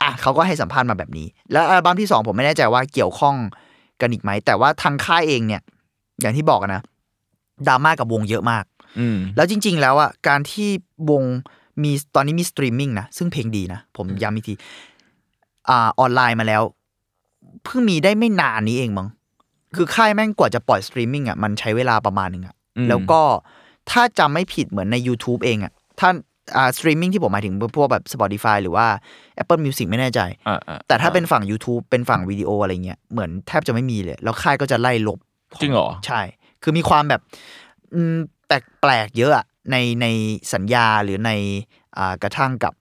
[0.00, 3.36] อะเขาก็ให้สัมภาษณ์มาแบบนี้ แล้วอัลบั้มที่สองผมไม่แน่ใจว่าเกี่ยวข้อง
[4.00, 5.62] กันอีกไหม แต่ว่าทางค่ายเองเนี่ย
[6.20, 6.82] อย่างที่บอกอะนะ
[7.66, 8.64] ดราม่ากับวงเยอะมาก
[8.98, 10.68] อืมแล้วจริง ๆ แล้วอะการที่
[11.10, 11.24] วง
[11.82, 14.54] มีตอนนี้มีสตรีมมิ่งนะซึ่งเพลงดีนะ ผมย้ำอีกที
[15.68, 16.62] อ่าออนไลน์มาแล้ว
[17.64, 19.08] เพิ่งมีได้ไม่นานนี้เองมั้ง
[19.76, 23.20] คือค่ายแม่งกว่าจะปล่อยสตรีมมิ่งอะมันใช้เวลาประมาณหนึ่งอะอืมแล้วก็
[23.90, 26.08] ถ้าจำไม่ผิดเหมือนใน YouTube เองอะถ้า
[26.56, 28.86] อ่าสตรีมมิ่งที่ผมหมายถึงพวกแบบ Spotify หรือว่า
[29.42, 35.18] Apple Music ไม่แน่ใจอ่าอ่าแต่ถ้าเป็นฝั่ง YouTube เป็นฝั่งวิดีโออะไรเงี้ยเหมือนแทบจะไม่มีเลย แล้วค่ายก็จะไล่ลบ
[35.60, 36.20] จริงเหรอ ใช่
[36.62, 37.20] คือมีความแบบ
[37.94, 40.06] อืมแปลกๆเยอะอะ ในใน
[40.52, 41.30] สัญญาหรือใน
[41.98, 42.74] อ่ากระทั่งกับ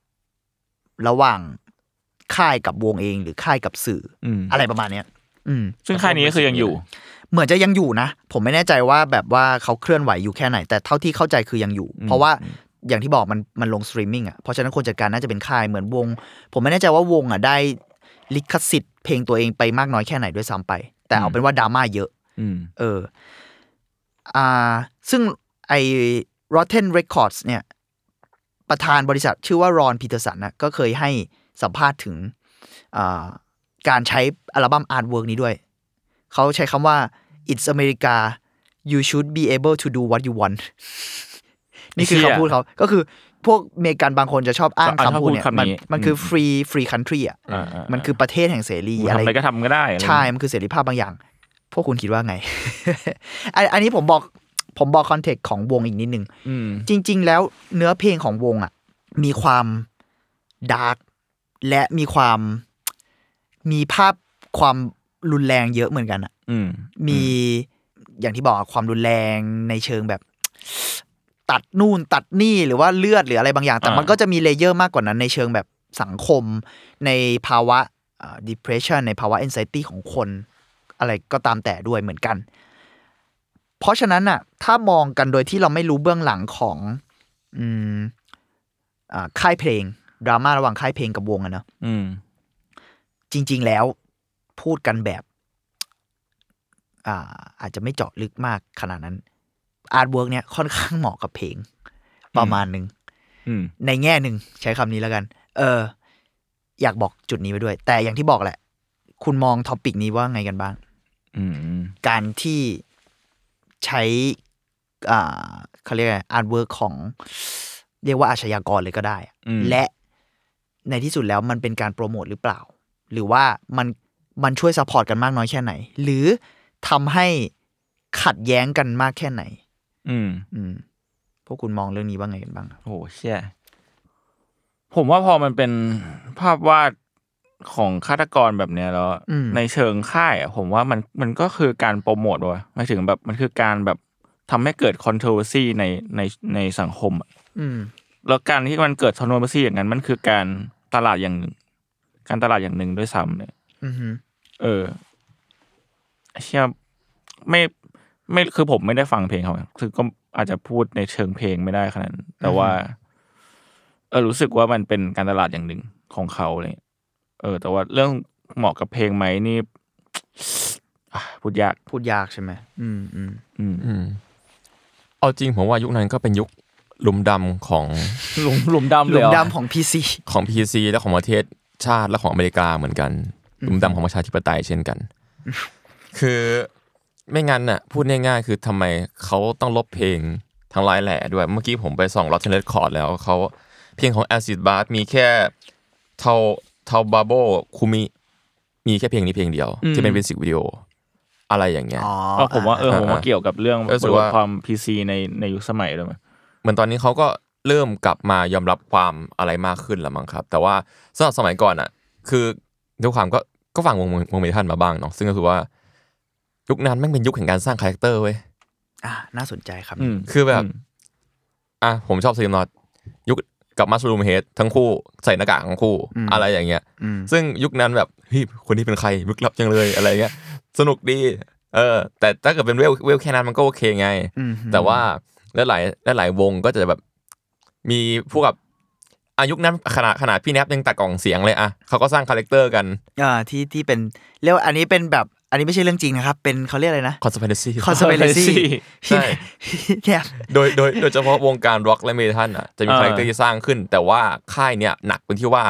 [1.08, 1.40] ระหว่าง
[2.36, 5.06] ค่ายกับวงเองหรือค่ายกับสื่ออมอะไรประมาณเนี้ย
[5.48, 6.72] อืม ซึ่งค่ายนี้ก็คือยังอยู่
[7.32, 12.32] เหมือนจะยังอยู่นะ ผมไม่แน่ใจว่าแบบว่าเขาเคลื่อนไหวอยู่แค่ไหน แต่เท่าที่เข้าใจคือยังอยู่ เพราะว่า
[12.88, 16.08] อย่างที่บอกมันมันลงสตรีมมิ่งอะเพราะฉะนั้นคนจัดการน่าจะเป็นค่ายเหมือนวง
[16.54, 17.58] ผมไม่แน่ใจว่าวงอะได้
[18.36, 20.74] ลิขสิทธิ์เพลงตัวเองไปมากน้อยแค่ไหนด้วยซ้ำไป
[21.08, 23.00] แต่เอาเป็นว่าดราม่าเยอะอืมเออ
[24.36, 24.74] อ่า
[25.10, 25.22] ซึ่ง
[25.70, 25.80] ไอ้
[26.56, 27.62] Rotten Records เนี่ย
[28.70, 31.10] ประธานบริษัทชื่อว่ารอนพีเตอร์สันนะก็เคยให้
[31.62, 32.16] สัมภาษณ์ถึง
[32.98, 33.26] อ่า
[33.90, 34.22] การใช้
[34.56, 35.54] อัลบั้ม artwork นี้ด้วย
[36.34, 36.98] เขาใช้คำว่า
[37.52, 38.16] it's America
[38.92, 40.60] you should be able to do what you want
[41.98, 43.02] นี่คือเชี่ยคำพูดเขา ก็คือ
[43.46, 51.14] พวกอเมริกันบางคนจะชอบอ้างชอบคำพูดเนี่ยชอบพูดคำนี้มันมันคือ free free country อะอ่าอ่ามันคือประเทศแห่งเสรีมึงอะทำไรอะไรก็ทำก็ได้อะไรใช่ มันคือเสรีภาพบางอย่าง
[51.74, 52.36] พวกคุณคิดว่าไง
[53.56, 54.22] อันอันนี้ผมบอก
[54.78, 57.42] ผมบอก context ของวงอีกนิดนึงอืมจริง ๆ แล้ว
[57.76, 58.72] เนื้อเพลงของวงอะ
[59.24, 59.66] มีความ
[60.72, 60.98] dark
[61.70, 62.40] และมีความ
[63.72, 64.14] มีภาพ
[64.60, 64.78] ความ
[65.32, 66.68] รุนแรงเยอะเหมือนกันอะอืม
[67.08, 67.22] มี
[68.22, 69.38] อย่างที่บอกอะความรุนแรง
[69.70, 70.22] ในเชิงแบบ
[71.52, 75.68] ตัดนู่นตัดนี่หรือว่าเลือดหรืออะไรบางอย่าง แต่อ่ามัมันก็จะมี layer มากกว่านั้น ในเชิงแบบ
[76.02, 76.44] สังคม
[77.06, 77.10] ใน
[77.48, 77.78] ภาวะ
[78.24, 80.30] อ่า depression ในภาวะ anxiety ของคน
[81.00, 82.38] อะไรก็ตามแต่ด้วยเหมือนกัน
[83.84, 86.78] เพราะฉะนั้นน่ะ ถ้ามองกันโดยที่เราไม่รู้เบื้องหลังของ
[87.60, 87.98] อืม
[89.14, 89.84] อ่าค่ายเพลง
[90.26, 92.06] ดราม่าระหว่างค่ายเพลงกับวงอะเนอะอืม
[93.32, 93.84] จริง ๆ แล้ว
[94.62, 95.24] พูดกันแบบ
[97.08, 97.18] อ่า
[97.62, 99.16] อาจจะไม่เจาะลึกมากขนาดนั้น
[99.94, 101.56] artwork เนี่ยค่อนข้างเหมาะกับเพลง
[102.38, 102.86] ประมาณหนึ่ง
[103.48, 105.24] อืมในแง่หนึ่งใช้คำนี้แล้วกัน
[105.58, 105.80] เออ
[106.82, 108.58] อยากบอกจุดนี้ไปด้วย แต่อย่างที่บอกแหละ
[109.24, 110.74] คุณมอง topic นี้ว่าไงกันบ้าง
[111.38, 111.44] อื
[111.78, 112.62] มการที่
[113.86, 114.02] ใช้
[115.12, 115.50] อ่า
[115.84, 116.94] เขาเรียก artwork ของ
[118.06, 119.84] เรียกว่าอาชญากรเลยก็ได้อะอืมและ
[120.90, 122.60] ในที่สุดแล้วมันเป็นการโปรโมทหรือเปล่า
[123.12, 123.44] หรือว่า
[123.78, 123.88] มัน
[124.44, 126.26] มันช่วย support กันมากน้อยแค่ไหน หรือ
[126.90, 127.28] ทำให้
[128.24, 129.44] ขัดแย้งกันมากแค่ไหน
[130.10, 130.74] อืม อืม
[131.46, 133.40] พวกคุณมองเรื่องนี้ว่าไงกันบ้างครับโอ้เชี่ย
[134.96, 135.72] ผมว่าพอมันเป็น
[136.40, 136.92] ภาพวาด
[137.74, 143.98] ของฆาตกรแบบเนี้ยแล้วอืมในเชิงค่ายอะผมว่ามันมันก็คือการโปรโมทว่ะหมายถึงแบบมันคือการแบบ
[144.52, 145.84] ทำให้เกิด controversy ใน
[146.18, 146.22] ใน
[146.56, 147.78] ในสังคมอะอืม
[148.28, 150.46] แล้วการที่มันเกิด controversy อย่างนั้น มันคือการ
[150.96, 151.54] ตลาดอย่างหนึ่ง
[152.30, 154.08] การตลาดอย่างหนึ่งด้วยซ้ำเนี่ยอือฮึ
[154.62, 154.84] เออ
[156.44, 156.64] เชื่อ
[157.50, 157.62] ไม่
[158.32, 160.04] ไม่คือผมไม่ได้ฟังเพลงเขาคือก็
[160.38, 162.70] อาจจะพูดในเชิงเพลงไม่ได้ขนาดนั้นแต่ว่า
[164.10, 165.82] เออรู้สึกว่ามันเป็นการตลาดอย่างหนึ่ง
[166.16, 166.83] ของเขาเลย
[167.44, 168.12] เออ แต่ว่าเรื่อง
[168.58, 169.58] เหมาะกับเพลงไหมนี่
[171.14, 172.52] อะพูดยากพูดยากใช่ไหม
[172.82, 174.04] อืมอืมอืมอืม
[175.20, 176.50] เอาจริงผมว่ายุคนั้นก็เป็นยุค
[177.02, 177.86] หลุมดำของ
[178.42, 180.02] หลุมหลุมดำหเลลุยมเหรอดำของพีซี
[180.32, 181.44] ของ PC และของประเทศ
[181.86, 183.12] ชาติและของอเมริกาเหมือนกัน
[183.62, 184.98] หลุมดำของประชาธิปไตยเช่นกัน
[186.20, 186.42] คือ
[187.32, 188.84] ไม่งั้นน่ะพูดง่ายๆ คือทำไม
[189.24, 190.20] เขาต้องลบเพลง
[190.74, 193.36] ทั้งหลายแหล่ด้วย เมื่อกี้ผมไปส่อง Rotten Record แล้วเขา
[193.98, 195.28] เพลงของ Acid Bath มีแค่
[196.20, 196.36] เทา
[196.72, 197.32] เทาบาโบ
[197.78, 198.04] คุมิ
[198.88, 200.60] มีแค่เพลงนี้เพลงเดียว ที่เป็นมิวสิกวิดีโอ
[201.52, 206.20] อะไรอย่างเงี้ยอ๋อเออผมว่าเออผมว่าเกี่ยวกับเรื่องเออรู้สึกว่าความ PC ในในยุคสมัยด้วยมั้ย
[206.62, 207.28] เหมือนตอนนี้เขาก็
[207.68, 210.74] เริ่มกลับมายอมรับความอะไรมากขึ้นแล้วมั้งครับ แต่ว่า
[211.18, 211.90] สำหรับสมัยก่อนอะ
[212.30, 212.46] คือ
[213.02, 213.40] ด้วยความก็
[213.76, 215.58] ก็ฟังวงวงเมทัลมาบ้างเนาะซึ่งก็คือว่า
[216.70, 218.36] ยุคนั้นแม่งเป็นยุคแห่งการสร้างคาแรคเตอร์เว้ย
[219.06, 220.72] อ่าน่าสนใจครับอืมคือแบบอืม
[221.84, 222.83] อะผมชอบ Slipknot ยุค
[223.80, 224.90] กับ Mushroomhead ทั้งคู่
[225.26, 230.34] ใส่หน้ากากทั้งคู่อืมอะไรอย่างเงี้ยอืมซึ่งยุคนั้นแบบเฮ้ยคนนี้เป็นใครลึกลับจังเลยอะไรเงี้ย
[230.80, 231.20] สนุกดี
[231.76, 234.08] เออ แต่ถ้าเกิดเป็นเวลเวลแค่นั้นมันก็โอเคไง
[234.40, 235.00] อืมแต่ว่า
[235.56, 235.80] หลา
[236.14, 237.00] ยหลายๆวงก็จะแบบ
[237.90, 238.00] มี
[238.32, 238.56] พวกกับ
[239.40, 242.86] อายุคนั้นขนาดขนาดพี่แนบยังตัดกล่องเสียงเลยอะเขาก็สร้างคาแรคเตอร์กัน
[243.22, 244.00] อ่าที่ที่เป็น
[244.44, 248.46] เรียกว่าอันนี้เป็นแบบ อันนี้ไม่ใช่เรื่องจริงนะครับ เป็นเขาเรียกอะไรนะ conspiracy conspiracy
[249.08, 249.24] ใช่
[250.06, 254.22] เนี่ยโดยโดยโดยเฉพาะวงการร็อกและเมทัลอะจะมีอ่าคาแรคเตอร์ที่สร้างขึ้น แต่ว่า
[254.54, 255.64] ค่ายเนี่ยหนักเป็นที่ว่า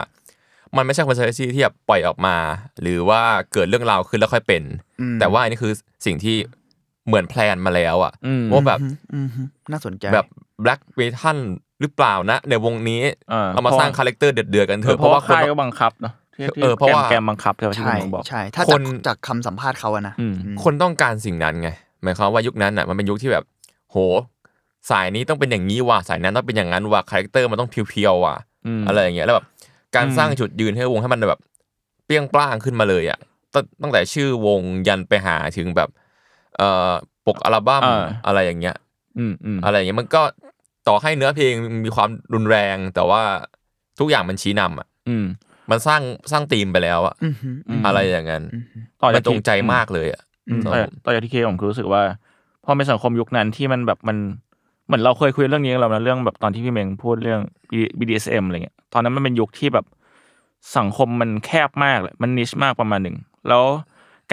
[0.76, 2.36] มันไม่ใช่ conspiracy ที่แบบปล่อยออกมา
[2.82, 3.22] หรือว่า
[3.54, 4.64] เกิดเรื่องราวขึ้นแล้วค่อยเป็น
[5.02, 5.74] อืมแต่ว่าอันนี้คือ
[6.06, 6.36] สิ่งที่
[7.08, 10.28] เหมือน plan มาแล้วอะอืมว่าแบบอืมอืมน่าสนใจแบบ
[10.64, 11.38] black metal
[11.82, 21.70] หรือเปล่านะ ในวงนี้อ่าเรามาสร้างคาแรคเตอร์เดือดๆกันเถเอออะเพเพราะราะว่าว่าคนค่ายก็บังคับเนาะ ที่ที่เออเพราะว่า แกมบังคับใช่ไหมที่ใช่คุณบอก ใช่ ถ้าคจากน จากคำสัมภาษณ์เขาอะนะอืม คนต้องการสิ่งนั้นไง
[22.04, 23.44] หมายความว่ายุคนั้นอะมันเป็นยุคที่แบบ
[23.90, 23.98] โห
[24.92, 28.36] สายนี้ต้องเป็นอย่างนี้ว่ะสายนั้นต้องเป็นอย่างนั้นว่ะคาแรคเตอร์มันต้องเพียวๆว่ะ
[28.68, 29.46] อืมอะไรอย่างเงี้ยแล้วแบบ
[29.96, 31.40] การอืม สร้างจุดยืนให้วงให้มันแบบ
[32.06, 33.20] เปรี้ยงปร้างขึ้นมาเลยอะ
[33.54, 35.90] ตั้งตั้งแต่ชื่อวงยันไปหาถึงแบบ
[36.58, 36.92] เอ่อ
[37.28, 38.76] ปกอัลบั้มอ่าอะไรอย่างเงี้ย
[39.18, 40.22] อืมอืมอะไรอย่างเงี้ยมันก็
[40.88, 41.54] ต่อให้เนื้อเพลง
[41.86, 43.22] มีความรุนแรง แต่ว่า
[44.00, 45.26] ทุกอย่างมันชี้นำอะ อืม
[45.70, 48.44] มันสร้างสร้างธีมไปแล้วอะอือหืออืมอะไรอย่างนั้น
[49.02, 52.02] ต่อมัจากนตรงใจที่มากเลยอะอืมครับต่อผมต่อจากที่เคผมคือรู้สึกว่า
[52.64, 54.18] พอเป็นสังคมยุคนั้นที่มันแบบมัน
[54.86, 57.42] เหมือนเราเคยคุยเรื่องนี้กับเรานะเรื่องแบบตอนที่พี่เมงพูดเรื่อง
[58.00, 59.86] BDSM อะไรเงี้ยตอนนั้นมันเป็นยุคที่แบบ
[60.78, 63.64] สังคมมันแคบมากเลยมันนิชมากประมาณหนึ่งแล้ว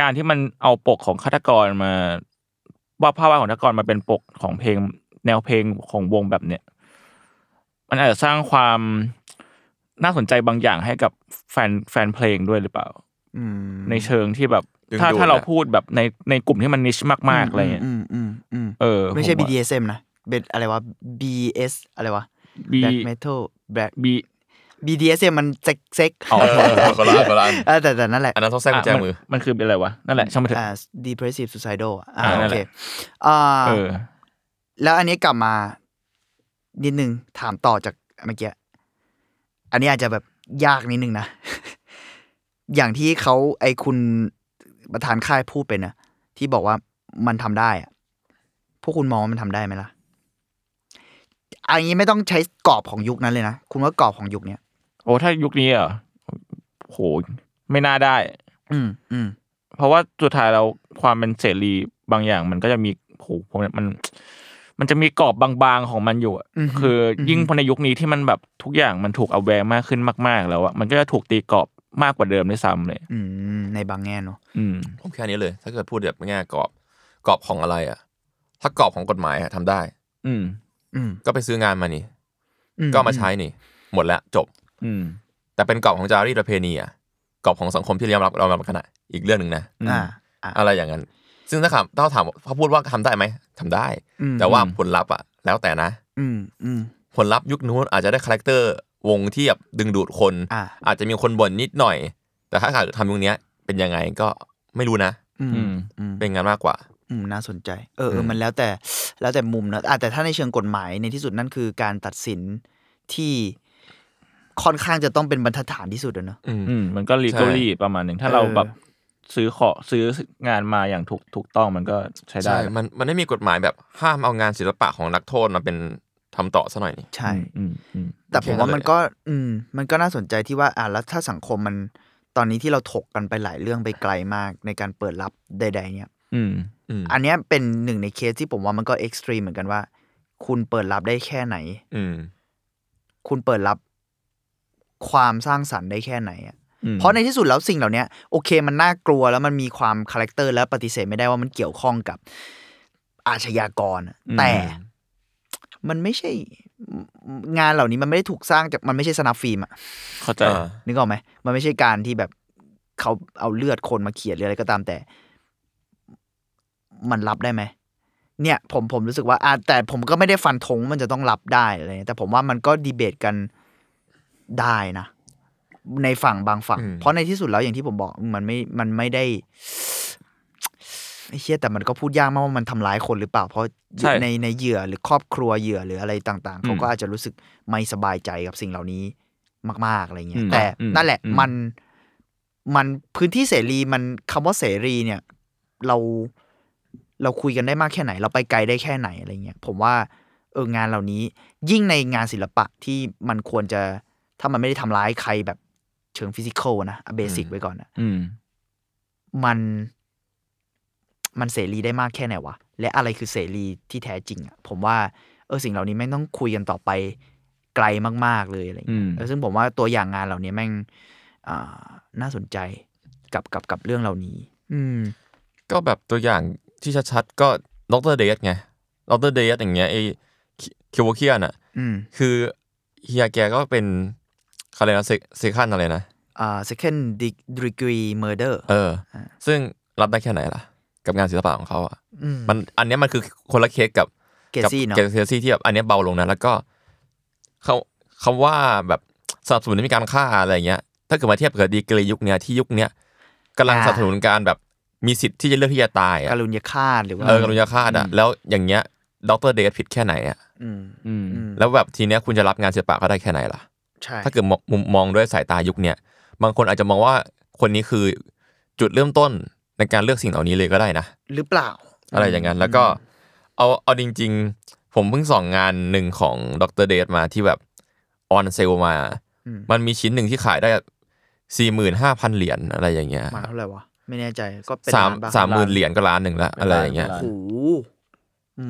[0.00, 1.92] การที่มันเอาปกของฆาตกรมา
[3.02, 4.76] ว่าภาพวาดของฆาตกรมาเป็นปกของเพลง
[5.26, 6.62] แนวเพลงของวงแบบเนี้ย
[7.90, 8.80] มันอาจจะสร้างความ
[10.04, 11.12] น่าสนใจบางอย่างให้กับ
[11.52, 12.88] แฟนแฟนเพลงด้วยหรือเปล่า
[13.38, 13.58] อืม
[13.90, 16.98] ในเชิงที่แบบดึงถ้าดูดถ้าเราอะพูดแบบในในกลุ่มที่มันนิช
[17.30, 20.80] มากๆอะไรเงี้ยอืมอืมอืมเออ ไม่ใช่ผว่า BDSM นะเป็นอะไรวะ
[21.20, 22.24] BS อะไรวะ
[22.72, 23.38] B Black Metal
[23.76, 24.06] Black B
[24.86, 26.46] BDSM มันเซ็กเซ็กอ๋อเอ
[26.90, 30.68] อคนละอันคนละอันเออแต่แต่นั่นแหละ อันนั้นต้องแทรกกุญแจอะนมือ มันคือเป็นอะไรวะ นั่นแหละ ช่างมันเถอะอ่า
[31.06, 32.66] depressive suicidal อะอ่านั่โอนแหเคละ
[33.26, 33.36] อ่า
[33.68, 33.88] เออ
[34.82, 35.54] แล้วอันนี้กลับมา
[36.84, 37.94] นิดนึงถามต่อจาก
[38.26, 38.50] เมื่อกี้
[39.72, 40.24] อันนี้อาจจะแบบ
[40.64, 41.26] ยากนิดนึงนะ
[42.76, 43.96] อย่างที่เขาไอคุณ
[44.92, 45.92] ประธานค่ายพูดไปนะ
[46.36, 46.74] ที่บอกว่า
[47.26, 47.90] มันทำได้อะ
[48.82, 49.88] พวกคุณมองว่ามันทำได้ไหมล่ะ
[51.68, 54.60] อันนี้ไม่ต้องใช้กรอบของยุคนั้นเลยนะ คุณว่ากรอบของยุคเนี้ย
[55.04, 55.90] โอ้ถ้ายุคนี้เหรอ
[56.88, 56.98] โห
[57.70, 58.16] ไม่น่าได้
[58.72, 59.26] อืมอืม
[59.76, 60.62] เพราะว่าสุดท้ายเรา
[61.02, 61.72] ความเป็นเสรี
[62.12, 63.86] บางอย่างมันก็จะมีโหผมมัน
[64.80, 66.46] มันจะมีกรอบบางๆของมันอยู่อะ
[66.80, 66.98] คือ
[67.30, 71.68] ยิ่งพอในยุคนี้ที่มันแบบทุกอย่างมันถูกเอาแวร์มากขึ้นมากๆ แล้วอะมันก็จะถูกตีกรอบ
[72.02, 73.18] มากกว่าเดิมด้วยซ้ำเลย อื
[73.58, 76.70] มในบางแง่เนาะอืมผมแค่นี้เลย ถ้าเกิดพูดแบบง่ายๆกรอบ
[77.26, 77.98] กรอบของอะไรอะ
[78.62, 79.80] ถ้ากรอบของกฎหมายอะทำได้
[80.26, 80.42] อืม
[80.94, 82.02] อืม ก็ไปซื้องานมานี่
[82.80, 83.50] อืก็เอามาใช้นี่
[83.94, 84.46] หมดแล้วจบ
[84.84, 85.02] อืม
[85.54, 86.90] แต่เป็นกรอบของจารีตประเพณีอะ
[87.44, 90.00] กรอบของสังคมที่เรายอมรับเรายอมรับขนาดอีกเรื่องหนึ่งนะอ่า
[90.42, 91.02] อ่าอะไรอย่างนั้น
[91.50, 93.24] ซึ่งถ้าถามถ้าถามเขาพูดว่าทำได้ไหม
[93.60, 93.86] ทำได้
[94.22, 96.80] อืมแต่ว่าผลลัพธ์อะแล้วแต่นะ อืมอืม
[97.16, 98.70] ผลลัพธ์ยุคนู้นอาจจะได้คาแรคเตอร์
[99.08, 101.96] วงที่แบบดึงดูดคนอ่าอาจจะมีคนบ่นนิดหน่อย
[102.48, 103.36] แต่ถ้าเกิดทำยุคเนี้ย
[103.66, 104.28] เป็นยังไงก็
[104.76, 106.76] ไม่รู้นะอืมอืมอืมเป็นงานมากกว่า
[107.10, 108.68] อืมน่าสนใจ เออเอออืมมันแล้วแต่
[109.20, 112.40] แล้วแต่มุมนะอะแต่ถ้าในเชิงกฎหมายในที่สุดนั่นคือการตัดสิน
[113.14, 113.32] ที่
[114.62, 118.66] ค่อนข้างจะต้องเป็นบรรทัดฐานที่สุดอะเนอะอืมอืมมันก็ลีกลี่ประมาณหนึ่งถ้าเราเออแบบ
[119.34, 120.04] ซื้อขอซื้อ
[120.48, 121.96] งานมาอย่างถูกถูกต้องมันก็
[122.30, 125.76] ใช้ได้ ใช่ มันมันไม่มีกฎหมายแบบห้ามเอางานศิลปะของนักโทษมาเป็น
[126.36, 128.96] ทำต่อซะหน่อยนี่ใช่อืมอืมแต่ผมว่าแค่นั้นเลยมันก็
[129.28, 131.76] อืม มันก็น่าสนใจที่ว่าอะแล้วถ้าสังคมมัน
[132.36, 136.52] ตอนนี้ที่เราถกกันไปหลายเรื่องไปไกลมากในการเปิดรับใด ๆ เนี่ย อืม
[136.90, 139.80] อืมอันเนี้ยเป็นหนึ่งในเคสที่ผมว่ามันก็ extreme เหมือนกันว่า
[140.46, 141.56] คุณเปิดรับได้แค่ไหน
[141.94, 142.14] อืม
[143.28, 143.78] คุณเปิดรับ
[145.10, 152.18] ความสร้างสรรค์ได้แค่ไหนอะอืม เพราะในที่สุดแล้วสิ่งเหล่าเนี้ยโอเคมันน่ากลัวแล้วมันมีความคาแรคเตอร์และปฏิเสธไม่ได้ว่ามันเกี่ยวข้องกับ
[153.28, 154.52] อาชญากรอะแต่
[155.88, 156.30] มันไม่ใช่
[157.58, 159.70] งานเหล่านี้มันไม่ได้ถูกสร้างจากมันไม่ใช่ snuff film อะ
[160.22, 161.14] เข้าใจอ่านึกออกไหม
[161.44, 162.30] มันไม่ใช่การที่แบบ
[163.00, 164.96] เขาเอาเลือดคนมาเขียนหรืออะไรก็ตามแต่
[167.10, 167.62] มันรับได้ไหม
[168.42, 173.34] เนี่ย ผมผมรู้สึกว่าอะแต่ผมก็ไม่ได้ฟันธงว่ามันจะต้องรับได้อะไรเงี้ยแต่ผมว่ามันก็ดีเบตกัน
[174.60, 175.06] ได้นะ
[176.04, 179.24] ในฝั่งบางฝั่งอืมเพราะในที่สุดแล้วอย่างที่ผมบอกมันไม่มันไม่ได้
[181.30, 183.64] ไอ้เชี่ยแต่มันก็พูดยากมากว่ามันทำร้ายคนหรือเปล่า เพราะ
[184.00, 187.34] ใช่ในในเหยื่อหรือครอบครัวเหยื่อหรืออะไรต่างๆ เขาก็อืมอาจจะรู้สึก
[187.70, 189.04] ไม่สบายใจกับสิ่งเหล่านี้
[189.86, 191.50] มาก ๆอะไรเงี้อืยมแต่อืมนั่นแหละอืมมัน
[192.74, 195.20] มันพื้นที่เสรีมันคำว่าเสรีเนี่ย
[195.86, 195.96] เรา
[197.22, 199.94] เราคุยกันได้มากแค่ไหน เราไปไกลได้แค่ไหนอะไรเงี้ยผมว่า
[200.52, 201.22] เอองานเหล่านี้
[201.70, 203.80] ยิ่งในงานศิลปะที่มันควรจะ
[204.40, 205.58] ถ้ามันไม่ได้ทำร้ายใครแบบ
[206.14, 208.18] เชิงฟิสิกอลนะเบสิกไว้ก่อนนะอืม
[209.44, 209.58] มัน
[211.40, 214.96] มันเสรีได้มากแค่ไหนวะ และอะไรคือเสรีที่แท้จริงอะผมว่า
[215.48, 216.90] เออสิ่งเหล่านี้แม่งต้องคุยกันต่อไป
[217.76, 217.86] ไกล
[218.26, 220.72] มาก ๆ เลยอะไรอืเงี้ยมเออซึ่งผมว่าตัวอย่างงานเหล่านี้แม่ง
[221.48, 221.84] อ่า
[222.20, 222.58] น่าสนใจ
[223.34, 224.36] กับกับกับเรื่องเหล่านี้
[224.72, 224.98] อืม
[225.70, 226.42] ก็แบบตัวอย่าง
[226.82, 227.48] ที่ชัดๆก็
[227.92, 228.52] ดรเดสไง
[229.10, 230.00] ดรเดสอย่างเงี้ยไอ้
[230.92, 232.34] คิวโบเคียนอะอืมคือ
[233.06, 233.86] เฮียแกก็เป็น
[234.78, 235.04] อะไรนะ
[235.38, 236.02] เซคันอะไรนะ
[236.40, 236.98] อ่า second
[237.60, 238.90] degree murder เออ
[239.46, 239.58] ซึ่ง
[240.00, 240.62] รับได้แค่ไหนล่ะ
[241.06, 244.06] กับงานศิลปะของเขาอะอืมมันอันเนี้ยมันคือคนละเคสกับ
[244.52, 246.52] เกซี่กัเนาะเกซี่ที่แบบอันเนี้ยเบาลงนะแล้วก็
[247.64, 247.76] เขา
[248.22, 248.56] คำว่า
[248.88, 249.00] แบบ
[249.48, 252.90] สนับสนุนให้มีการฆ่าอะไรอย่างเงี้ย ถ้าเกิดมาเทียบกับดีกรียุคเนี้ยที่ยุคเนี้ย
[253.58, 254.58] กำลังอ่าสนับสนุนการแบบ
[255.06, 258.82] มีสิทธิ์ที่จะเลือกที่จะตายอะการุญยฆาตหรือว่าเออการุญยฆาตอะแล้วอย่างเงี้ย
[259.30, 263.69] Doctor Death ผิดแค่ไหนอะอืมอืมอืมแล้วแบบทีเนี้ยคุณจะรับงานศิลปะเขาได้แค่ไหนล่ะใช่
[264.24, 265.96] ถ้าเกิดมองมุมมองด้วยสายตายุคเนี้ย
[266.42, 267.14] บางคนอาจจะมองว่า
[267.60, 268.04] คนนี้คือ
[268.80, 269.30] จุดเริ่มต้น
[269.78, 271.68] ในการเลือกสิ่งเหล่านี้เลยก็ได้นะ หรือเปล่า
[272.14, 272.84] อะไรอย่างนั้นแล้วก็
[273.56, 274.32] เอาเอาจริง
[274.62, 277.58] ๆ ผมเพิ่งส่องงานหนึ่งของดรเดทมาที่แบบ
[278.30, 278.94] ออนเซลมา
[279.46, 280.68] อืมมันมีชิ้นหนึ่งที่ขายได้
[281.56, 287.26] สี่หมื่นห้าพันเหรียญอะไรอย่างเงี้ยมาเท่าไหร่วะไม่แน่ใจก็เป็นสามล้นปะสามหมื่นเหรียญก็ล้านหนึ่งละอะไรอย่างเงี้ยโอ้โห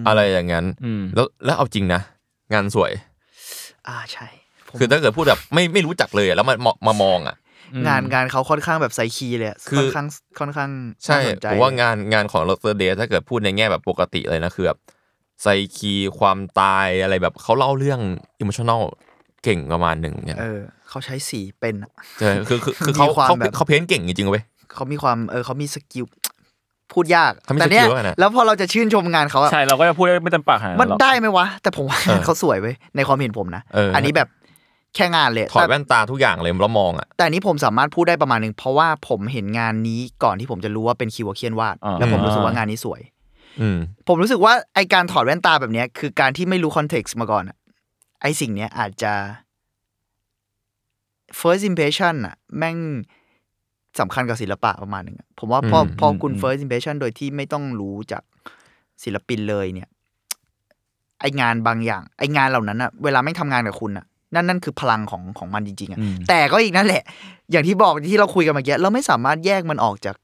[0.01, 2.01] มอะไรอย่างนั้นอืมแล้วแล้วเอาจริงนะ
[2.55, 2.93] งานสวย
[3.89, 7.37] อ่าใช่ผม คือถ้าเกิดพูดแบบไม่ไม่รู้จักเลยอะแล้วมามามามองอะ
[7.87, 10.07] งานงานเขาค่อนข้างแบบไซคีเลยอะคือค่อนข้าง
[10.39, 10.71] ค่อนข้าง
[11.05, 12.75] ใช่น่าสนใจผมว่างานงานของ Dr.
[12.77, 14.79] Death ถ้าเกิดพูดในแง่แบบปกติเลยนะคือแบบ
[15.43, 18.01] ไซคีความตายอะไรแบบเขาเล่าเรื่อง
[18.41, 18.83] emotional
[19.45, 24.43] เก่งประมาณหนึ่งเนี่ยเออเขาใช้สีเป็นอะใช่คือคือคือเขามีความเขาแบบเขา paint เก่งจริงๆเว้ย
[24.75, 26.05] เขามีความเออเขามี skill
[26.93, 34.29] พูดยากเขามีแต่เนี้ย skill อะนะแล้วพอเราจะชื่นชมงานเขาอะใช่เราก็จะพูดได้ไม่เต็มปากขนาดมันหรอกได้ไหมวะ แต่ผมว่าเออเขาสวยเว้ยในความเห็นผมนะเอออันนี้แบบ
[34.95, 43.01] แค่งานเลยถอดแต่แว่นตาทุกอย่างเลยแล้วมองอะแต่อันนี้ผมสามารถพูดได้ประมาณหนึ่งเพราะว่าผมเห็นงานนี้ก่อนที่ผมจะรู้ว่าเป็นคิวเคียนวาดอ่าแล้วผมรู้สึกว่างานนี้สวย
[43.61, 47.57] อืมผมรู้สึกว่าไอการถอดแว่นตาแบบเนี้ยคือการที่ไม่รู้คอนเท็กซ์มาก่อนอะ
[48.23, 49.13] ไอสิ่งเนี้ยอาจจะ
[51.41, 52.77] first impression อะแม่ง
[54.01, 58.23] สำคัญกับศิลปะประมาณหนึ่งอะผมว่าพออืมพออมคุณอืม first impression โดยที่ไม่ต้องรู้จาก
[59.03, 59.89] ศิลปินเลยเนี่ย
[61.21, 67.03] ไองานบางอย่าง ไองานเหล่านั้นอะเวลาไม่งทำงานกับคุณอะ นั่นนั่นคือพลังของของมันจริงๆอะอืมแต่ก็อีกนั่นแหละ
[67.51, 70.15] อย่างที่บอกที่เราคุยกันเมื่อกี้เราไม่สามารถแยกมันออกจาก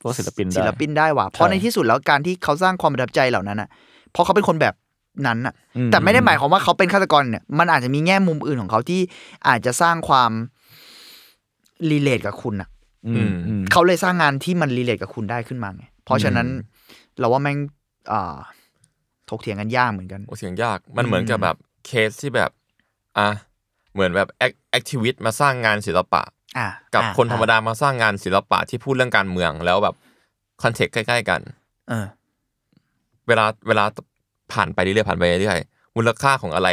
[0.00, 3.68] พวกศิลปินได้ศิลปินได้ว่ะเพราะใช่ในที่สุดแล้วการที่เขาสร้างความประทับใจเหล่านั้นอะ
[4.12, 4.74] เพราะเขาเป็นคนแบบ
[5.26, 9.00] นั้นอะอืมแต่ไม่ได้หมายความว่าเขาเป็นฆาตกรเนี่ย มันอาจจะมีแง่มุมอื่นของเขาที่
[9.48, 10.30] อาจจะสร้างความ
[11.90, 12.68] รีเลทกับคุณอะ
[13.06, 16.46] อืมอืมเขาเลยสร้างงานที่มันรีเลทกับคุณได้ขึ้นมาไงเพราะฉะนั้น
[17.18, 17.58] เราว่าแม่ง
[18.12, 18.36] อ่า
[19.30, 22.50] ถกเถียงกันยากเหมือนกันโอ้เสียงยาก มันเหมือนกับแบบเคสที่แบบ
[23.18, 23.28] อะ
[23.92, 24.28] เหมือนแบบ
[24.70, 26.22] activist มาสร้างงานศิลปะ
[26.58, 29.94] อะกับอะคนธรรมดามาสร้างงานศิลปะที่พูดเรื่องการเมืองแล้วแบบ
[30.62, 31.40] context ใกล้ ๆ กัน
[31.88, 32.06] เออ
[33.28, 33.84] เวลาเวลา
[34.52, 36.68] ผ่านไปเรื่อยๆผ่านไปเรื่อยๆมูลค่าของอะไร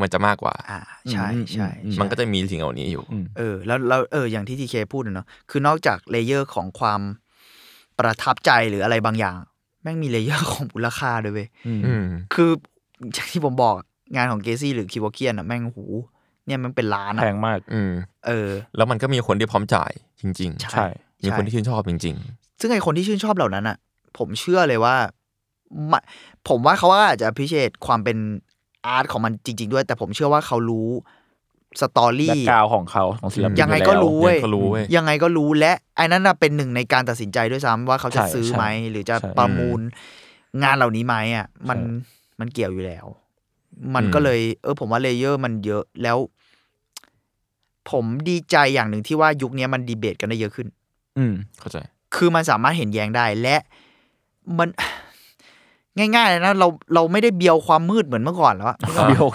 [0.00, 7.00] มันจะมากกว่า อ่า ใช่อืมใช่อืมใช่มันก็จะมีสิ่งเหล่านี้อยู่อืมเออ แล้วแล้วเออ อย่างที่ทีเคพูดอะเนาะ คือนอกจาก layer ของความ
[7.98, 9.38] ประทับใจหรืออะไรบางอย่าง
[9.82, 11.48] แม่งมีเลเยอร์ของมูลค่าด้วยเว้ย
[11.84, 12.50] อืมคือ
[13.14, 13.74] อย่างที่ผมบอก
[14.16, 15.84] งานของเกซี่หรือคิวเคียนอะแม่งหู
[16.46, 17.92] เนี่ยมันเป็นล้านแพอะงมาก อืม
[18.26, 22.16] เออ แล้วมันก็มีคนที่พร้อมจ่ายจริงใช่ใช่ๆมีคนที่ชื่นชอบจริง
[22.60, 23.76] ซึ่งไอคนที่ชื่นชอบเหล่านั้นอะ
[24.18, 24.96] ผมเชื่อเลยว่า
[25.90, 25.98] มา
[26.48, 28.16] ผมว่าเขาว่าอาจจะพิเศษความเป็น
[28.86, 30.88] อาร์ตของมันจริง ๆ ด้วย แต่ผมเชื่อว่าเขารู้
[31.80, 39.80] สตอแบ็รี่กกราวของเขาของศิลปินยังไงอก็แล้วรู้ๆเว้ยเขารู้เว้ยยังไงก็รู้และไอ้นั้นน่ะเป็นหนึ่งในการตัดสินใจด้วยซ้ำว่าเขาจะใช่ซื้อใช่ไหมหรือจะใช่ประมูล
[40.62, 43.06] งานเหล่านี้ไหมอะ มันใช่มันเกี่ยวอยู่แล้ว
[43.94, 46.18] มันอืมก็เลยเออผมว่าเลเยอร์มันเยอะแล้ว
[47.90, 50.68] ผมดีใจอย่างหนึ่งที่ว่ายุคนี้มันดีเบตกันได้เยอะขึ้น
[51.18, 51.78] อืม เข้าใจ
[52.14, 53.56] คือมันสามารถเห็นแย้งได้และ
[54.58, 54.68] มัน
[55.98, 59.26] ง่ายๆเลยนะเราเราไม่ได้เบียวความมืดเหมือนเมื่อก่อนแล้วอะนึกออกเบีปะยว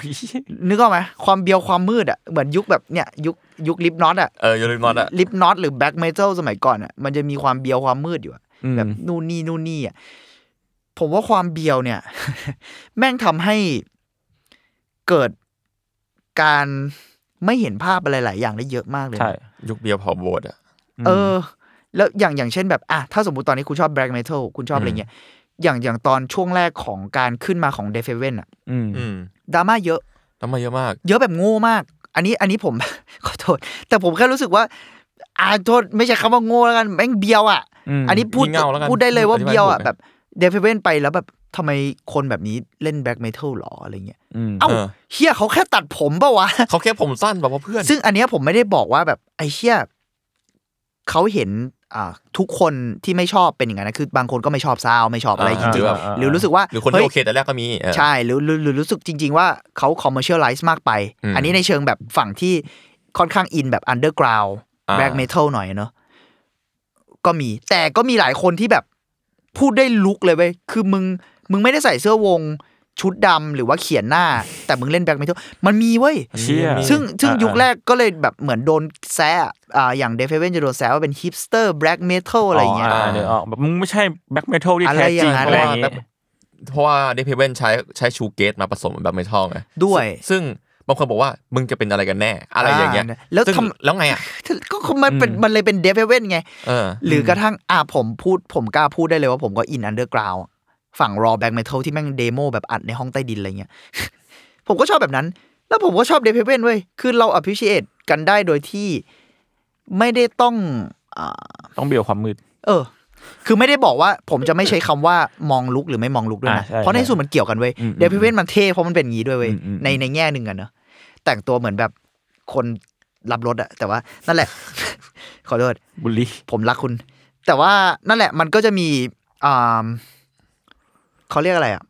[0.70, 3.36] นึกออกไหมความเบียวความมืดอะเหมือนยุคแบบเนี่ยยุค
[3.68, 9.96] ยุค Slipknot อะเออยูรินอตอะ Slipknot หรือ black metal สมัยก่อนอะมันจะมีความเบียวความมืดอยู่อะอืมแบบนู่นนี่นู่นนี่อะ
[11.00, 12.00] ผมว่าความเบียวเนี่ย
[12.98, 13.56] แม่งทำให้
[15.10, 15.30] เกิด
[16.42, 16.68] การ
[17.46, 19.32] ไม่เห็นภาพอะไรหลายอย่างได้เยอะมากเลยนะ ใช่
[19.70, 20.58] ยุคเบียวเผาโบสถ์อะ
[21.06, 21.36] เออ
[21.96, 25.10] แล้วอย่างอย่างเช่นแบบอะถ้าสมมุติตอนนี้คุณชอบ black metal คุณชอบอะไรเงี้ย
[25.64, 29.16] อย่างอย่างตอนช่วงแรกของการขึ้นมาของ Deafheaven อะอืมอืม
[29.54, 30.02] ดราม่าเยอะ
[30.40, 31.84] แล้วมาเยอะมาก เยอะแบบโง่มาก
[32.16, 32.74] อันนี้อันนี้ผม
[33.26, 34.64] ขอโทษ แต่ผมแค่รู้สึกว่า
[35.40, 39.98] อ่าโทษไม่ใช่คำว่าโง่แล้วกันแม่งเบียวอะ อืม อันนี้พูดงี่เง่าแล้วกันพูดได้เลยว่าอธิบายเบียวอะถูกไหม แบบ
[40.40, 41.72] Deafheaven ไปแล้วแบบทำไม
[42.14, 49.76] คนแบบนี้เล่น black metal หรออะไรเงี้ยอืมเอ้าเออเฮียเขาแค่ตัดผมปะวะเขาแค่ผมสั้นแบบว่าเพื่อน ซึ่งอันเนี้ยผมไม่ได้บอกว่าแบบไอ้เชี่ย
[51.10, 51.50] เขาเห็น
[51.96, 52.74] อ่าทุกคน
[53.04, 59.48] ที่ไม่ชอบเป็นอย่างนั้นนะคือบางคนก็ไม่ชอบ sound ไม่ชอบอะไรจอ่าริงแบบๆหรือรู้สึกว่าหรือคนฮ้ที่ยโอเคแต่แรกก็มีเออใช่หรือหรือหรือรู้สึกจริง ๆ ว่า
[59.78, 60.92] เขา commercialize มากไป
[61.24, 62.54] อืมอันนี้ในเชิงแบบฝั่งที่
[63.18, 64.56] ค่อนข้างอินแบบ underground
[64.90, 65.92] อ่า black metal หน่อยเนอะ
[67.26, 68.84] ก็มีแต่ก็มีหลายคนที่แบบ
[69.60, 71.04] พูดได้ look เลยเว้ยคือมึง
[71.52, 72.42] มึงไม่ได้ใส่เสื้อวง
[73.00, 74.26] ชุดดำหรือว่าเขียนหน้า
[74.66, 78.84] แต่มึงเล่น black metal มันมีเว้ยเชี่ยมีซึ่งซึ่งอ่ายุคแรกก็เลยแบบเหมือนโดน
[79.16, 79.32] แซะ
[79.78, 85.84] อ่าอย่าง Deafheaven จะโดนแซะว่าเป็น hipster black metal อะไรอย่างเงี้ยาเดี๋ยวออกแบบมึงไม่ใช่ black metal ที่อะไรแท้จริงอย่างนั้นอะไรอย่างงี้
[86.72, 90.42] เพราะว่า Deafheaven ใช้ใช้ shoegaze มาผสมแบบ metal ไงด้วยซึ่ง
[90.88, 94.20] บางคนบอกว่ามึงจะเป็นอะไรกันแน่ อะไรอย่างเงี้ยอ่าแล้วซึ่งทำแล้วไงอะ
[94.72, 100.36] ก็คือมันเป็นมันเลยเป็น Deafheaven ไงเออหรือกระทั่งอ่าผมพูดผมกล้าพูดได้เลยว่าผมก็อิน underground
[101.00, 103.72] ฝั่ง raw black metal ที่แม่ง demo แบบอัดในห้องใต้ดินอะไรเงี้ย
[104.68, 105.26] ผมก็ชอบแบบนั้น
[105.70, 108.90] แล้วผมก็ชอบ Deafheaven เว้ยคือเรา appreciate กันได้โดยที่
[109.98, 110.56] ไม่ได้ต้อง
[111.18, 112.36] อ่าต้องเบียวความมืด
[112.66, 112.84] เออ
[113.46, 115.16] คือไม่ได้บอกว่าผมจะไม่ใช้คำว่า
[115.52, 120.70] มอง look หรือไม่มอง look ด้วยนะอ่าใช่เพราะในที่สุดมันเกี่ยวกันเว้ยอืม Deafheaven มันเท่เพราะมันเป็นอย่างนี้ด้วยเว้ยอืมอืมในในแง่หนึ่งอะเนอะ
[121.26, 121.92] แต่งตัวเหมือนแบบ
[122.54, 122.66] คน
[123.32, 124.48] รับรถอะแต่ว่านั่นแหละ
[125.50, 126.94] ขอโทษบุลลี่ผมรักคุณ
[127.48, 127.72] แต่ว่า
[128.08, 128.88] นั่นแหละมันก็จะมี
[129.46, 129.86] อ่า
[131.32, 131.84] เขาเรียกอะไรอะ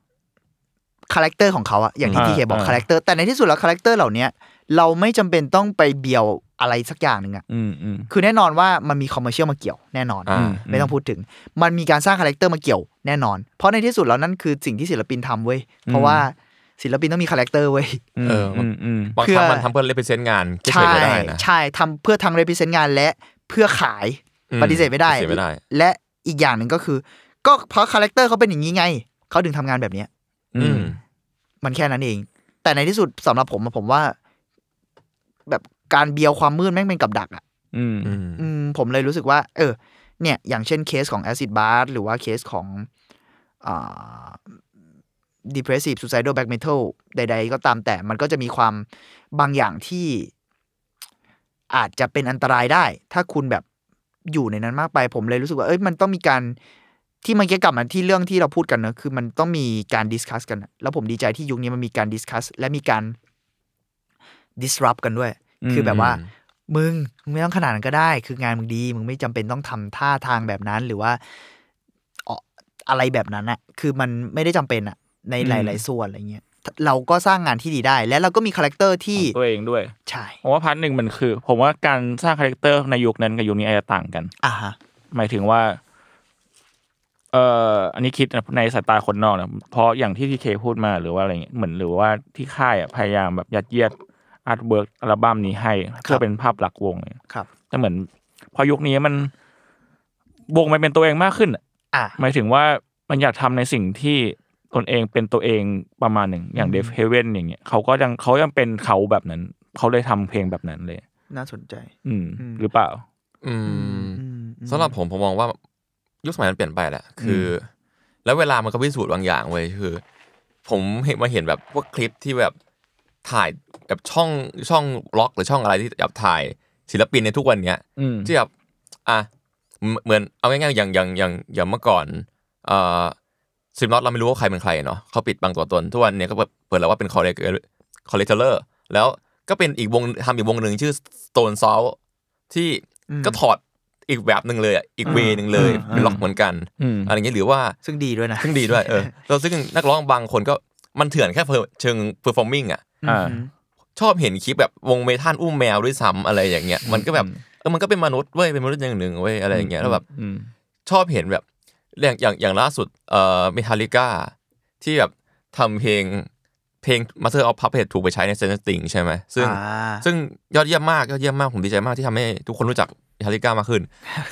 [1.13, 4.29] character ของเขาอะอย่างที่อ่าทีเคบอกอ่า character แต่ในที่สุดแล้ว character เหล่าเนี้ย
[4.77, 6.25] เราไม่จำเป็นต้องไปเบียว
[6.61, 11.19] อะไรสักอย่างหนึ่งอะอืมอืมคือแน่นอนว่ามันมี commercial มาเกี่ยวแน่นอนอ่าไม่ต้องพูดถึง
[11.61, 16.17] มันมีการสร้าง character มาเกี่ยวแน่นอน เพราะในที่สุดแล้วนั่นคือสิ่งที่ศิลปินทำเว้ย เพราะว่า
[16.83, 17.87] ศิลปินต้องมี character เว้ย
[18.29, 23.07] เอออืมอืมบางเพื่คอรั้งมันทำเพื่อ represent งานเฉใช่ยๆไม่ได้นะใช่ทำเพื่อทั้ง represent งานและ
[23.49, 24.07] เพื่อขาย
[24.51, 25.89] อืมปฏิเสธไม่ได้ปฏิเสธไม่ได้ และ
[26.27, 26.97] อีกอย่างหนึ่งก็คือ
[27.47, 28.83] ก็เพราะ character เขาเป็นอย่างนี้ไง
[29.29, 30.07] เขาถึงทำงานแบบเนี้ย
[30.57, 30.79] อืม
[31.63, 32.17] มันแค่นั้นเอง
[32.63, 34.01] แต่ในที่สุดสำหรับผมอะผมว่า
[35.49, 35.61] แบบ
[35.93, 37.43] การเบียวความมืดแม่งเป็นกับดักอะ
[37.77, 39.71] อืมอืมอืมผมเลยรู้สึกว่า เออ
[40.21, 42.65] เนี่ย อย่างเช่นเคสของ acid b a t หรือว่าเคสของ
[43.67, 44.27] อ่า
[45.55, 46.79] depressive suicidal black metal
[47.15, 48.73] ใด ๆ ก็ตามแต่มันก็จะมีความ
[49.39, 50.07] บางอย่างที่
[51.75, 53.63] อาจจะเป็นอันตรายได้ ถ้าคุณแบบ
[54.33, 56.41] อยู่ในนั้นมากไป ผมเลยรู้สึกว่าเอ้ยมันต้องมีการ
[57.25, 63.03] ที่มันเกี่ยวกับมันที่เรื่องที่เราพูดกันเนอะคือมันต้องมีการ discuss กันอะแล้วผมดีใจที่ยุคนี้มันมีการ discuss และมีการ
[64.61, 65.31] disrupt กันด้วย
[65.73, 66.11] คือแบบว่า
[66.75, 66.93] มึง
[67.23, 71.11] มึงไม่ต้องขนาดนั้นก็ได้ คืองานมึงดี มึงไม่จำเป็นต้องทำท่าทางแบบนั้นหรือว่า
[72.25, 72.41] เอ่อ
[72.89, 74.97] อะไรแบบนั้นอะคือมันไม่ได้จำเป็นอะ
[75.31, 76.43] ในหลาย ๆ ส่วนอะไรเงี้ย
[76.85, 84.73] เราก็สร้างงานที่ดีได้ และเราก็มี character ที่ตัวเองด้วยใช่ผมว่า part หนึ่งมันคือ ผมว่าการสร้าง character ในยุคนั้นกับยุคนี้อาจจะต่างกันอ่าฮะ
[85.15, 85.61] หมายถึงว่า
[87.31, 93.91] เอ่ออันนี้คิดในสายตาคนนอกนะเพราะอย่างที่ทีเคพูดมาหรือว่าอะไรเงี้ยเหมือนหรือว่าที่ค่ายอะพยายามแบบยัดเยียด
[94.47, 95.73] artwork อัลบั้มนี้ให้
[96.03, 97.95] เพื่อเป็นภาพลักษณ์วงเลยครับแต่เหมือน
[98.55, 99.13] พอยุคนี้มัน
[100.57, 101.63] วงมันเป็นตัวเองมากขึ้นอะ
[101.95, 102.63] อะหมายถึงว่า
[103.09, 104.17] มันอยากทำในสิ่งที่
[104.75, 105.61] ตนเองเป็นตัวเอง
[106.03, 109.41] ประมาณหนึ่งอย่าง Deafheaven อย่างเงี้ยเขาก็ยังเขายังเป็นเขาแบบนั้น
[109.77, 110.97] เขาเลยทำเพลงแบบนั้นเลย
[111.37, 111.75] น่าสนใจ
[112.07, 112.87] อืมอืมหรือเปล่า
[113.47, 115.47] อืมอืมสำหรับผมผมมองว่า
[116.25, 117.43] ยุคสมัยมันเปลี่ยนไปแหละคือ
[118.25, 119.93] แล้วเวลามันก็พิสูจน์บางอย่างเว้ยคือ
[120.69, 122.53] ผมเห็นมาเห็นแบบพวกคลิปที่แบบ
[123.30, 123.49] ถ่าย
[123.88, 124.30] แบบช่อง
[124.69, 124.84] ช่อง
[125.17, 126.41] ล็อกหรือช่องอะไรที่แบบถ่าย
[126.91, 128.49] ศิลปินในทุกวันเนี้ยอืมที่แบบ
[129.09, 129.19] อะ
[129.80, 132.05] เหมือนเหมือนเอาง่ายๆอย่างอย่างอย่างอย่างเมื่อก่อน
[132.67, 133.03] เอ่อ
[133.78, 137.36] ซิมน็อตเราไม่รู้ว่าใครเป็นใครเนาะเขาปิดบางตัวตนทุกวันเนี้ยก็เปิดเปิดแล้วว่าเป็นคอลเลก
[138.09, 138.61] Corey Taylor
[138.93, 139.07] แล้ว
[139.49, 140.93] ก็เป็นอีกวงทำอีกวงหนึ่งชื่อ
[141.25, 141.84] Stone s o u l
[142.53, 142.69] ที่
[143.25, 143.57] ก็ถอด
[144.09, 150.53] อีกแบบหนึ่งเลยอะอีก way หนึ่งเลยอืมเป็นร็อกเหมือนกันอืมอะไรเงี้ยหรือว่าซึ่งดีด้วยนะซึ่งดีด้วยเออแล้วซึ่งนักร้องบางคนก็
[150.99, 151.43] มันเถื่อนแค่
[151.81, 153.27] เชิง performing อะอ่า
[153.99, 157.25] ชอบเห็นคลิปแบบวง metal อุ้มแมวด้วยซ้ำอะไรอย่างเงี้ยมันก็แบบ
[157.59, 160.35] เออมันก็เป็นมนุษย์เว้ยเป็นมนุษย์อย่างหนึ่งเว้ยอะไรอย่างเงี้ยแล้วแบบอืม
[160.89, 161.43] ชอบเห็นแบบ
[162.01, 164.07] อย่างอย่างอย่างล่าสุดเอ่อเมทัลิก้า
[164.83, 165.11] ที่แบบ
[165.57, 166.03] ทำเพลง
[166.83, 170.15] เพลง Master of Puppet ถูกไปใช้ใน s ซน t ติงใช่ไหมซึ่งอ่าซึ่ง
[170.55, 173.81] ยอดเยี่ยมมากยอดเยี่ยมมากผมดีใจมากที่ทำให้ทุกคนรู้จักเมทัลิก้ามากขึ้น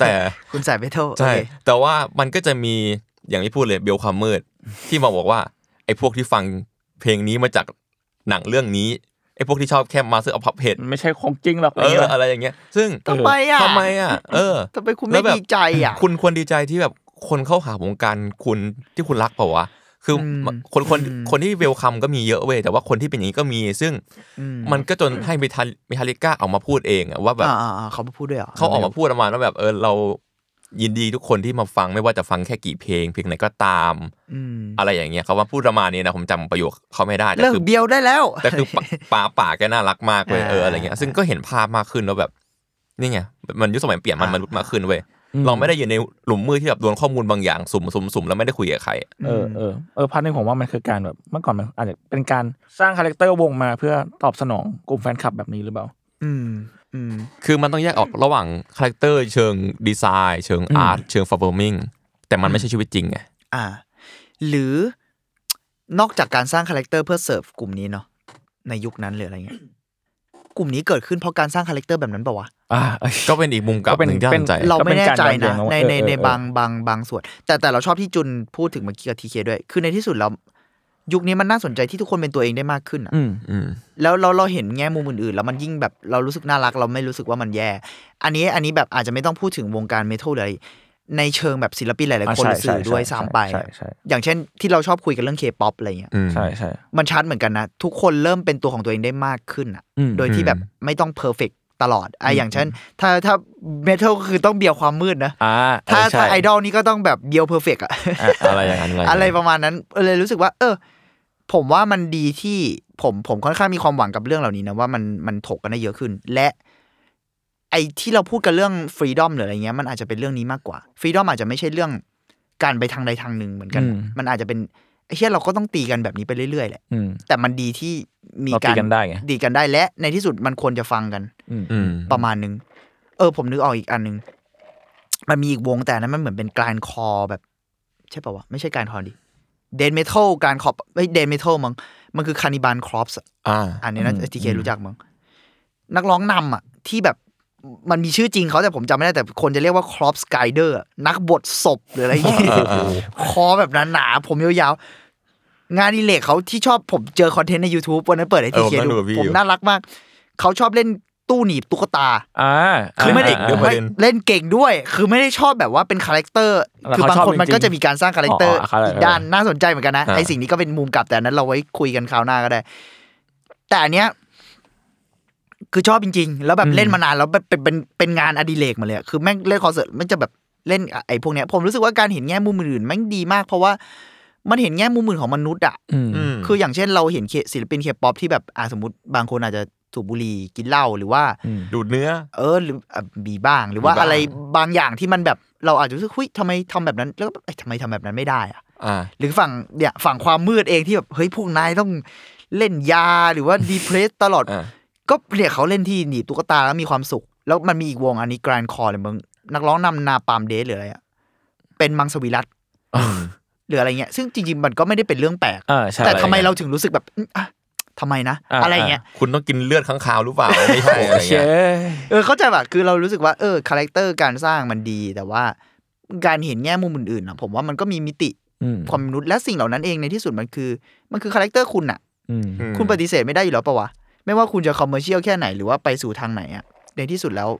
[0.00, 0.10] แต่
[0.52, 2.74] คุณสายเมทัลใช่โอเคแต่ว่ามันก็จะมี
[3.28, 4.40] อย่างที่พูดเลยเบลความมืด
[4.88, 5.40] ที่มาบอกว่า
[5.86, 6.44] ไอ้พวกที่ฟัง
[7.00, 7.66] เพลงนี้มาจาก
[8.28, 8.88] หนังเรื่องนี้
[9.36, 16.92] ไอ้พวกที่ชอบแค่ Master of Puppet ไม่ใช่ของจริงหรอกเอออะไรอย่างเงี้ย ซึ่งทำไมอะทำไมอะเออทำไมคุณแล้ไม่วแบบดีใจอะคุณควรดีใจที่แบบ
[17.28, 18.58] คนเข้าหาวงการคุณ
[18.94, 19.66] ที่คุณรักเปล่าวะ
[20.04, 23.92] คืออมคนคนอืมคนที่เวลคัมก็มีเยอะเว้ยแต่ว่าคนที่เป็นอย่างนี้ก็มี ซึ่ง
[24.40, 29.92] อืมันก็จนให้เมทัลเมทัลิก้าออกมาพูดเองอะว่าแบบอ่าอ่าอ่าเขามาพูดด้วยเหรอเขาออกมาพูดประมาณว่าแบบเออเรา
[30.82, 33.94] ยินดีทุกคนที่มาฟังไม่ว่าจะฟังแค่กี่เพลง เพลงไหนก็ตาม
[34.34, 38.66] อืมอะไรอย่างเงี้ยเขาว่าพูดประมาณนี้นะผมจำประโยคเขาไม่ได้แต่เลิกคือเบียวได้แล้วแต่คือ
[39.12, 42.30] ป่าป่าแกน่ารักมากเลยอ่าเอออะไรเงี้ยซึ่งก็เห็นภาพมากขึ้นแล้วแบบ
[43.00, 43.20] นี่ไง
[43.60, 45.00] มันยุคสมัยเปลี่ยนมันอ่ามมนุษย์มากขึ้นเว้ย
[45.46, 45.94] เราไม่ได้อยู่ใน
[46.26, 48.92] หลุมมืดที่แบบโดนข้อมูลบางอย่างสุ่มสุ่มสุ่มแล้วไม่ได้คุยกับใคร
[49.26, 52.44] เออเออเออ part หนึ่งผมว่ามันคือการแบบเมื่อก่อนมันอาจจะเป็นการ
[52.80, 55.86] สร้างคาแรคเตอร์วงมาเพื่อตอบสนองกลุ่มแฟนคลับแบบนี้หรือเปล่า
[56.24, 56.46] อืม
[56.85, 56.85] อืม
[57.44, 59.54] คือมันต้องแยกออกระหว่างคาแรคเตอร์เชิง
[59.88, 61.76] ดีไซน์เชิง art เชิง performing
[62.28, 63.18] แต่มันไม่ใช่ชีวิตจริงไง
[63.54, 63.64] อ่า
[64.48, 64.74] หรือ
[66.00, 68.04] นอกจากการสร้างคาแรคเตอร์เพื่อเสิร์ฟกลุ่มนี้เนาะ
[68.68, 69.60] ในยุคนั้นหรืออะไรเงี้ย
[70.56, 72.82] กลุ่มนี้เกิดขึ้นเพราะการสร้างคาแรคเตอร์แบบนั้นเปล่าวะอ่า
[73.28, 80.30] ก็เป็นอีกมุมกลับก็เป็นหนึ่งที่เป็นน่าสนใจเราไม่แน่ใจก็เป็นการย้อนแย้นะงว่าในในเออเออในเออบางบางบางส่วน แต่แต่เราชอบที่จุนพูดถึงเมื่อกี้กับทีเคด้วย คือในที่สุดแล้ว
[81.12, 83.66] ยุคนี้มันน่าสนใจที่ทุกคนเป็นตัวเองได้มากขึ้นอะอืมอืม
[84.02, 87.70] แล้วเราเราเห็นแง่มุมอื่นๆแล้วมันยิ่งแบบเรารู้สึกน่ารัก เราไม่รู้สึกว่ามันแย่
[88.24, 90.52] อันนี้อันนี้แบบอาจจะไม่ต้องพูดถึงวงการเมทัลเลย
[91.18, 101.50] ในเชิงแบบศิลปินหลายๆคนหรือสื่อด้วยซ้ำไปใช่ใช่อย่างเช่นที่เราชอบคุยกันเรื่องเคป๊อปอะไรเงี้ยอืมใช่ใช่มันชัดเหมือนกันนะ ทุกคนเริ่มเป็นตัวของตัวเองได้มากขึ้นอะอืมโดยที่แบบไม่ต้อง perfect
[101.82, 102.66] ตลอดอะอย่างเช่น
[103.00, 103.34] ถ้าถ้า
[103.84, 105.56] เมทัลก็คือต้องเบียวความมืดนะอ่า
[105.90, 107.92] ถ้าเใช่ถ้าไอดอลนี่ก็ต้องแบบเบียว perfect อะ
[108.48, 110.74] อะไรอย่างนั้นอะไรประมาณนั้นเลยรู้สึกว่า เออ
[111.52, 112.58] ผมว่ามันดีที่
[113.02, 116.48] ผมผมค่อนข้างมีความหวังกับเรื่องเหล่านี้นะว่ามันมันถกกันได้เยอะขึ้น และ
[117.70, 121.90] ไอ้ที่เราพูดกันเรื่อง freedom หรืออะไรเงี้ยมันอาจจะเป็นเรื่องนี้มากกว่า freedom อาจจะไม่ใช่เรื่อง
[122.62, 124.58] การไปทางใดทางหนึ่งเหมือนกันอืมมันอาจจะเป็น
[125.06, 127.92] ไอ้เชี่ยเราก็ต้องตีกันแบบนี้ไปเรื่อยๆแหละอืมแต่มันดีที่
[128.46, 132.52] มีเราตีการกันได้ไงดีกันได้และในที่สุดมันควรจะฟังกันอืมอืมประมาณนึง
[133.18, 134.16] เออ ผมนึกออกอีกอันนึง
[135.28, 137.40] มันมีอีกวงแต่อันนั้นมันเหมือนเป็นการคอแบบ
[138.10, 139.12] ใช่ป่าวะไม่ใช่การคอดิ
[139.76, 141.74] เดนเมทัลการคอไม่เดนเมทัลมั้ง
[142.16, 144.94] มันคือคานิบาลครอปส์อ่าอันนี้นะทีเครู้จักมั้ง
[145.96, 147.16] นักร้องนำอะ ที่แบบ
[147.90, 152.40] มันมีชื่อจริงเขาแต่ผมจำไม่ได้แต่คนจะเรียกว่า Corpsegrinder นักบดศพหรืออะไรอย่างเงี้ย
[153.28, 159.80] คอแบบหนาๆผมยาวๆ งานอดิเรกเขาที่ชอบผมเจอคอนเทนต์ใน YouTube วันนั้นเปิดให้ทีเคเออผมนั่งดูดูกับพี่ผมอยู่น่ารักมาก
[160.40, 160.88] เขาชอบเล่น
[161.28, 162.08] ตู้หนีบตุ๊กตา
[162.40, 172.60] อ่าคือไม่ได้เก่งด้วยประไม่เด็นเล่นเก่งด้วย คือไม่ได้ชอบแบบว่าเป็นคาแรคเตอร์แล้วคือบางเขาชอบคนมันจริงๆก็จะมีการสร้างคาแรคเตอร์อ๋ออ๋ออีกด้านน่าสนใจเหมือนกันนะอ่าไอสิ่งนี้ก็เป็นมุมกลับแต่อันนั้นเราไว้คุยกันคราวหน้าก็ได้
[173.68, 174.06] แต่อันเนี้ย
[175.72, 180.30] คือชอบจริง ๆ แล้วแบบเล่นมานานแล้วเป็นเป็นเป็นงานอดิเรกมาเลยอะคือแม่งเล่นคอนเสิร์ตมันจะแบบ
[180.68, 183.72] เล่นไอ้พวกเนี้ยผมรู้สึกว่าการเห็นแง่มุมอื่นๆแม่งดีมากเพราะว่า
[184.50, 189.62] มันเห็นแง่มุมอื่นของมนุษย์อะอืมอืมคืออย่างเช่นเราเห็นเคศิลปินเคป๊อปที่แบบอ่าสมมติบางคนอาจจะ
[189.96, 191.22] สูบบุหรี่กินเหล้าหรือว่า
[191.74, 194.14] ดูดเนื้อ เออหรืออะมีบ้างหรือว่ามีบ้างอะไร
[194.56, 201.90] บางอย่างที่มันแบบเราอาจจะรู้สึกเฮ้ยทำไมทำแบบนั้น แล้วก็เอ้ยทำไมทำแบบนั้นไม่ได้อะอ่าหรือฝั่งเนี่ยฝั่งความมืดเองที่แบบเฮ้ยพวกนายต้อง
[202.56, 204.64] เล่นยาหรือว่า depressed ตลอดอ่า
[205.10, 209.16] ก็เนี่ยเขาเล่นที่หนีบตุ๊กตาแล้วมีความสุข แล้วมันมีอีกวงอันนี้ grindcore เลยมึง
[209.54, 211.02] นักร้องนำ Napalm Death หรืออะไรอะ
[211.78, 212.46] เป็นมังสวิรัติ
[213.68, 217.44] หรืออะไรเงี้ยซึ่งจริงๆมันก็ไม่ได้เป็นเรื่องแปลกอ่าใช่แต่ทำไมเราถึงรู้สึกแบบอืมอะ
[218.00, 221.46] ทำไมนะอ่าอะไรเงี้ยคุณต้องกินเลือดค้างคาวหรือเปล่าไม่ใช่อะไรเชเงี้ย
[222.10, 225.42] เออเข้าใจป่ะคือเรารู้สึกว่าเออคาแรคเตอร์การสร้างมันดีแต่ว่า
[226.26, 228.30] การเห็นแง่มุมอื่นๆอะผมว่ามันก็มีมิติ
[228.62, 230.70] อืมความมนุษย์และสิ่งเหล่านั้นเองในที่สุดมันคือ
[231.12, 231.98] มันคือคาแรคเตอร์คุณอะ
[232.30, 233.88] อืมอืมคุณปฏิเสธไม่ได้อยู่แล้วปะวะ
[234.24, 236.64] ไม่ว่าคุณจะ commercial แค่ไหนหรือว่าไปสู่ทางไหนอะ
[236.96, 237.50] ในที่สุดแล้ว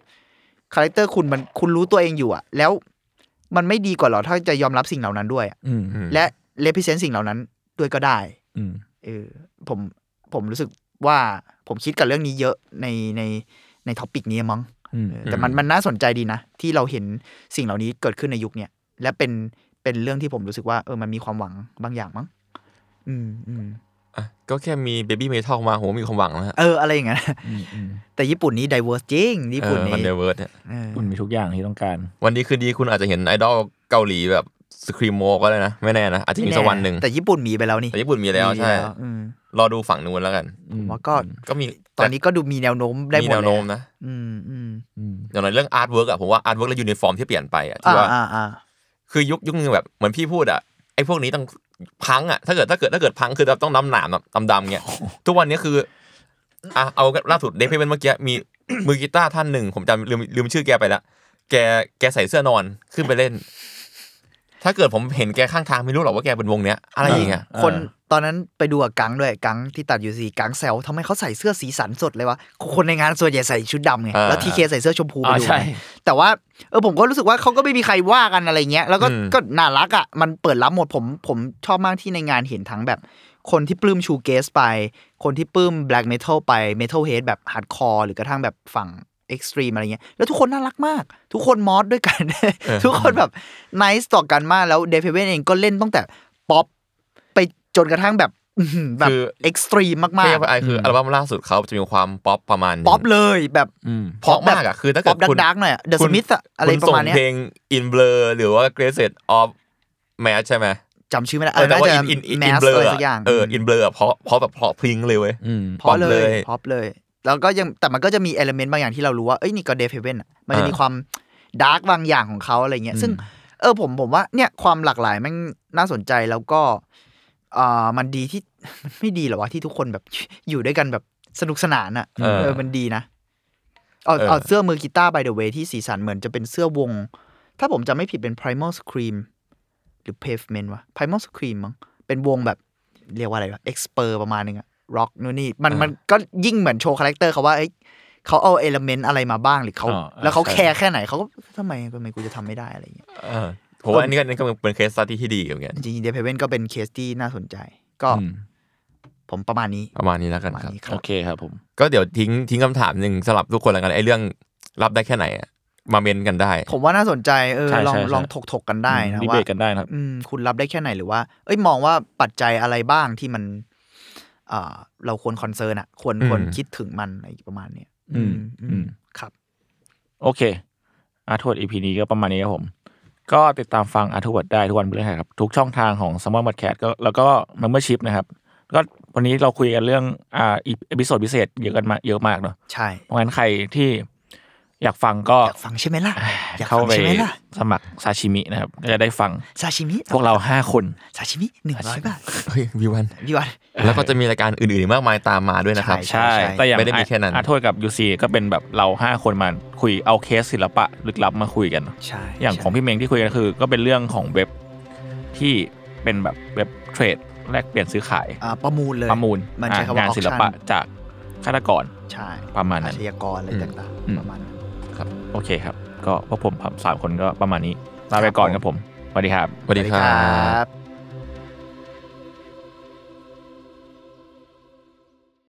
[0.74, 2.70] คาแรคเตอร์คุณมันคุณรู้ตัวเองอยู่อะ แล้ว
[3.56, 6.24] มันไม่ดีกว่าเหรอถ้าจะยอมรับสิ่งเหล่านั้นด้วยอะอืมอืมและ
[6.62, 7.38] represent สิ่งเหล่านั้น
[7.78, 8.18] ด้วยก็ได้
[8.56, 8.72] อืม
[9.04, 9.26] เออ
[9.68, 9.78] ผม
[10.34, 10.68] ผมรู้สึก
[11.06, 11.18] ว่า
[11.68, 13.22] ผมคิดกับเรื่องนี้เยอะในใน
[13.86, 14.60] ใน topic นี้มั้ง
[14.94, 17.04] อืมเออแต่มันมันน่าสนใจดีนะ ที่เราเห็น
[17.56, 18.70] สิ่งเหล่านี้เกิดขึ้นในยุคเนี้ย
[19.02, 19.30] และเป็น
[19.82, 21.54] เป็นเรื่องที่ผมรู้สึกว่าเออมันมีความหวัง
[21.84, 22.26] บางอย่างมั้ง
[23.08, 23.64] อืมอืม
[24.16, 33.56] อะก็แค่มี Babymetal มาโหมีความหวังแล้วฮะเอออะไรอย่างเงี้ยอืมอืมแต่ญี่ปุ่นนี้ diverse จริงญี่เอปุ่นอนี่มันเดเวิร์ดเนี่ยเออคุณมีทุกอย่างที่ต้องการ วันนี้คืนดีคุณอาจจะเห็นไอดอล
[33.90, 34.44] เกาหลีแบบ
[34.86, 39.18] screamo ก็ได้นะ ไม่แน่นะ อาจจะมีสักวันหนึ่งแต่ญี่ปุ่นมีไปแล้วนี่แต่ญี่ปุ่นมีแล้วใช่มีอืม
[39.58, 41.14] รอดูฝั่งนู้นแล้วกันผมว่าก็
[41.48, 41.64] ก็มี
[41.98, 48.44] ตอนนี้ก็ดูมีแนวโน้มได้มีหมดแนวเลยโน้มนะอืมอืมอืมอย่างไรเรื่อง artwork อะผมว่า artwork และยูนิฟอร์มที่เปลี่ยนไปอะที่อ่าว่าอ่าอ่า
[49.12, 50.60] คือยุคยุคนึงแบบเหมือนพี่พูดอะ
[50.94, 51.44] ไอ้พวกนี้ต้อง
[52.04, 54.84] พังก์อะถ้าเกิดถ้าเกิดถ้าเกิดพังก์คือต้องน้ำหนามดำดำๆเงี้ย
[55.26, 55.76] ทุกวันนี้คือ
[56.76, 58.34] อะเอาล่าสุด Deafheaven เมื่อกี้มี
[58.86, 61.00] มือกีตาร์ท่านหนึ่งผมจำลืมลืมชื่อแกไปละ
[61.50, 61.54] แก
[61.98, 63.32] แกใส่เสื้อนอนขึ้นไปเล่น
[64.64, 67.74] ถ้าเกิดผมเห็นแกข้างทางไม่รู้หรอกว่าแกเป็นวงเนี้ยอะไรอย่างเงี้ยคน
[68.12, 72.36] ตอนนั้นไปดูกับกังด้วยกังที่ตัดอยู่สีกังแซวทำไมเขาใส่เสื้อสีสันสดเลยวะ
[72.74, 75.58] คนในงานส่วนใหญ่ใส่ชุดดำไงอ่าแล้วทีเคใส่เสื้อชมพูไปอ่าดูใช่
[76.04, 76.28] แต่ว่า
[76.70, 83.00] เออผมก็รู้สึกว่าเขาก็ไม่มีใครว่ากันอะไรเงี้ยแล้วก็อืมก็น่ารักอะมันเปิดรับหมดผมผมชอบมากที่ในงานเห็นทั้งแบบ
[83.50, 84.62] คนที่ปลื้ม shoegaze ไป
[85.24, 88.88] คนที่ปลื้ม black metal ไป metalhead แบบ hardcore หรือกระทั่งแบบฝั่ง
[89.28, 92.22] extreme อะไรเงี้ยแล้วทุกคนน่ารักมาก ทุกคนมอสด้วยกัน
[92.84, 93.30] ทุกคนแบบ
[93.76, 96.00] ไนส์ต่อกันมากแล้วเดฟเฟเวนเองก็เล่นตั้งแต่
[96.50, 96.64] ป๊อป
[97.34, 97.38] ไป
[97.76, 106.26] จนกระทั่งแบบอื้อหือแบบคือเอ็กซ์ตรีมมากเทียบไอคืออัลบั้มล่าสุดเขาจะมีความป๊อปประมาณหนึ่ๆงป๊อปเลยแบบอืมเพราะมากอะคือถ้าป๊เกิอดปคุณดักๆหน่อยเดอะคุสณมิธ
[106.58, 107.34] อะไรคุณประมาณเนี้ยส่งเพลง
[107.76, 108.98] In Blur หรือว่า Grace
[109.38, 109.48] of
[110.24, 110.66] Mad ใช่ไหม
[111.12, 116.86] จำชื่อไม่ได้เออแต่ว่าน่ In In In แม In ส Blur อะไรอะสักอย่างเออ In Blur อะเพราะเพราะแบบเพราะพริงเลยเว้ยอืมเพราะเลป๊อปเลยยพอปเลย
[117.26, 120.92] แล้วก็ยังแต่มันก็จะมีเอลเมนต์บางอย่างที่เรารู้ว่าเอ้ยนี่ก็เดฟเฮเว่นอะมันจะมีอ่าความ
[121.62, 123.12] ดาร์กบางอย่างของเขาอะไรเงี้ยซึ่ง
[123.60, 125.34] เออผมผมว่าเนี่ยความหลากหลายแมัน
[125.76, 126.60] น่าสนใจแล้วก็
[127.58, 128.40] อ่ามันดีที่
[128.82, 130.04] มันไม่ดีเหรอวะที่ทุกคนแบบ
[130.50, 131.02] อยู่ด้วยกันแบบ
[131.40, 133.02] สนุกสนานอะเออเออมันดีนะ
[134.04, 136.90] เอาเออเอาเสื้อมือกีตาร์ by the way ที่สีสันเหมือนจะเป็นเสื้อวง
[137.58, 139.16] ถ้าผมจำไม่ผิดเป็น primal scream
[140.02, 141.74] หรือ pavement วะ primal scream มั้ง
[142.06, 142.58] เป็นวงแบบ
[143.16, 144.66] เรียกว่าอะไรวะ expert ประมาณนึงอะ
[144.96, 146.16] rock นู่นนี่มันมันก็
[146.46, 147.70] ยิ่งเหมือนโชว์คาแรคเตอร์เขาว่าเอ้ย
[148.26, 151.24] เขาเอา element อะไรมาบ้างหรือเขาอ๋อแล้วเขาใช่แคร์แค่ไหนเขาก็
[151.58, 153.48] ทำไมทำไมกูจะทำไม่ได้อะไรอย่างเงี้ยเออ
[153.84, 157.56] ผมว่าอันนี้ก็อันนี้ก็เป็น case study ที่ดีเหมือนกันจริงๆเดฟเฮเวนก็เป็นเคสที่น่าสนใจ
[158.02, 158.32] ก็อืม
[159.30, 164.20] ผมประมาณนี้ประมาณนี้แล้วปกันระมาณครับนี้คโอรับเคครับผมก็เดี๋ยวทิ้งทิ้งคำถามหนึ่งสำหรับทุกคนแล้วกันไอ้เรื่อง
[164.82, 165.48] รับได้แค่ไหนอะ
[165.92, 173.42] มาเมนต์กันได้ ผมว่าน่าสนใจเออใช่ลองใช่ใช่ลองถกถกๆกันได้นะดีว่าเบตกันได้นะครับอืมคุณรับได้แค่ไหนหรือว่า เอ้ยมองว่าปัจจัยอะไรบ้างที่มัน
[174.48, 174.74] เอ่อ
[175.06, 178.32] เราควรคอนเซิร์นอะควรอืมควรคิดถึงมันอะไรประมาณเนี้ยอืม
[178.62, 178.84] อือืมม
[179.18, 179.32] ครับ
[180.22, 180.40] โอเค
[181.28, 182.64] อาร์ทวดอีพีนี้ก็ประมาณนี้ครับผม
[183.32, 187.26] ก็ติดตามฟังอาร์ทวดได้ทุกวันพฤหัสครับ ทุกช่องทางของ s ม m ม r ร์ a t ก็แล้วก็
[187.62, 188.26] Membership นะครับ
[188.74, 188.80] ก็
[189.14, 190.04] วันนี้เราคุยกันเรื่อง
[190.36, 193.44] อ่าอีพิโซดพิเศษเยอะกันมาเยอะมากเนาะใช่เพราะงั้นใคร
[193.74, 193.88] ที่
[194.84, 196.14] อยากฟังก็อยากฟังใช่ไหมล่ะ
[196.58, 200.84] อยากเข้าฟังไปใช่ไหมล่ะสมัครซาชิมินะครับ ก็จะได้ฟังซาชิมิพวกเราห้าคน
[201.16, 202.18] ซาชิมิหนึ่งร้อยบาท
[202.50, 203.48] เฮ้ยวิวันพี่วัน
[203.84, 209.48] แล้วก็จะมีรายการอื่นๆอีกมากมายตามมาด้วยนะครับ ใช่ใช่แต่อย่างไม่ได้มีแค่นั้นอาร์ทวดกับยูซีก็เป็นแบบเราห้าคนมา
[209.80, 214.48] คุยเอาเคสศิลปะลึกลับมาคุยกันเนอะใช่อย่างของพี่เมงที่คุยกันคือ ก็เป็นเรื่องของเว็บ
[215.38, 215.54] ที่
[216.02, 217.16] เป็นแบบเว็บเทรด
[217.50, 220.84] แลกเปลี่ยนซื้อขายอ่าประมูลเลยประมูลมันใช้คำว่างานศิลปะ auction จาก
[221.44, 224.55] ฆาตกรใช่ประมาณนั้นอาชญากรอะไรอืมต่างอืมๆประมาณนั้น
[225.32, 225.74] โอเคครับ
[226.06, 227.74] ก็พวกผมสามคนก็ประมาณนี้
[228.12, 228.76] ลาไปก่อนครับผม
[229.10, 230.18] สวัสดีครับ สวัสดีครั
[230.64, 230.85] บบ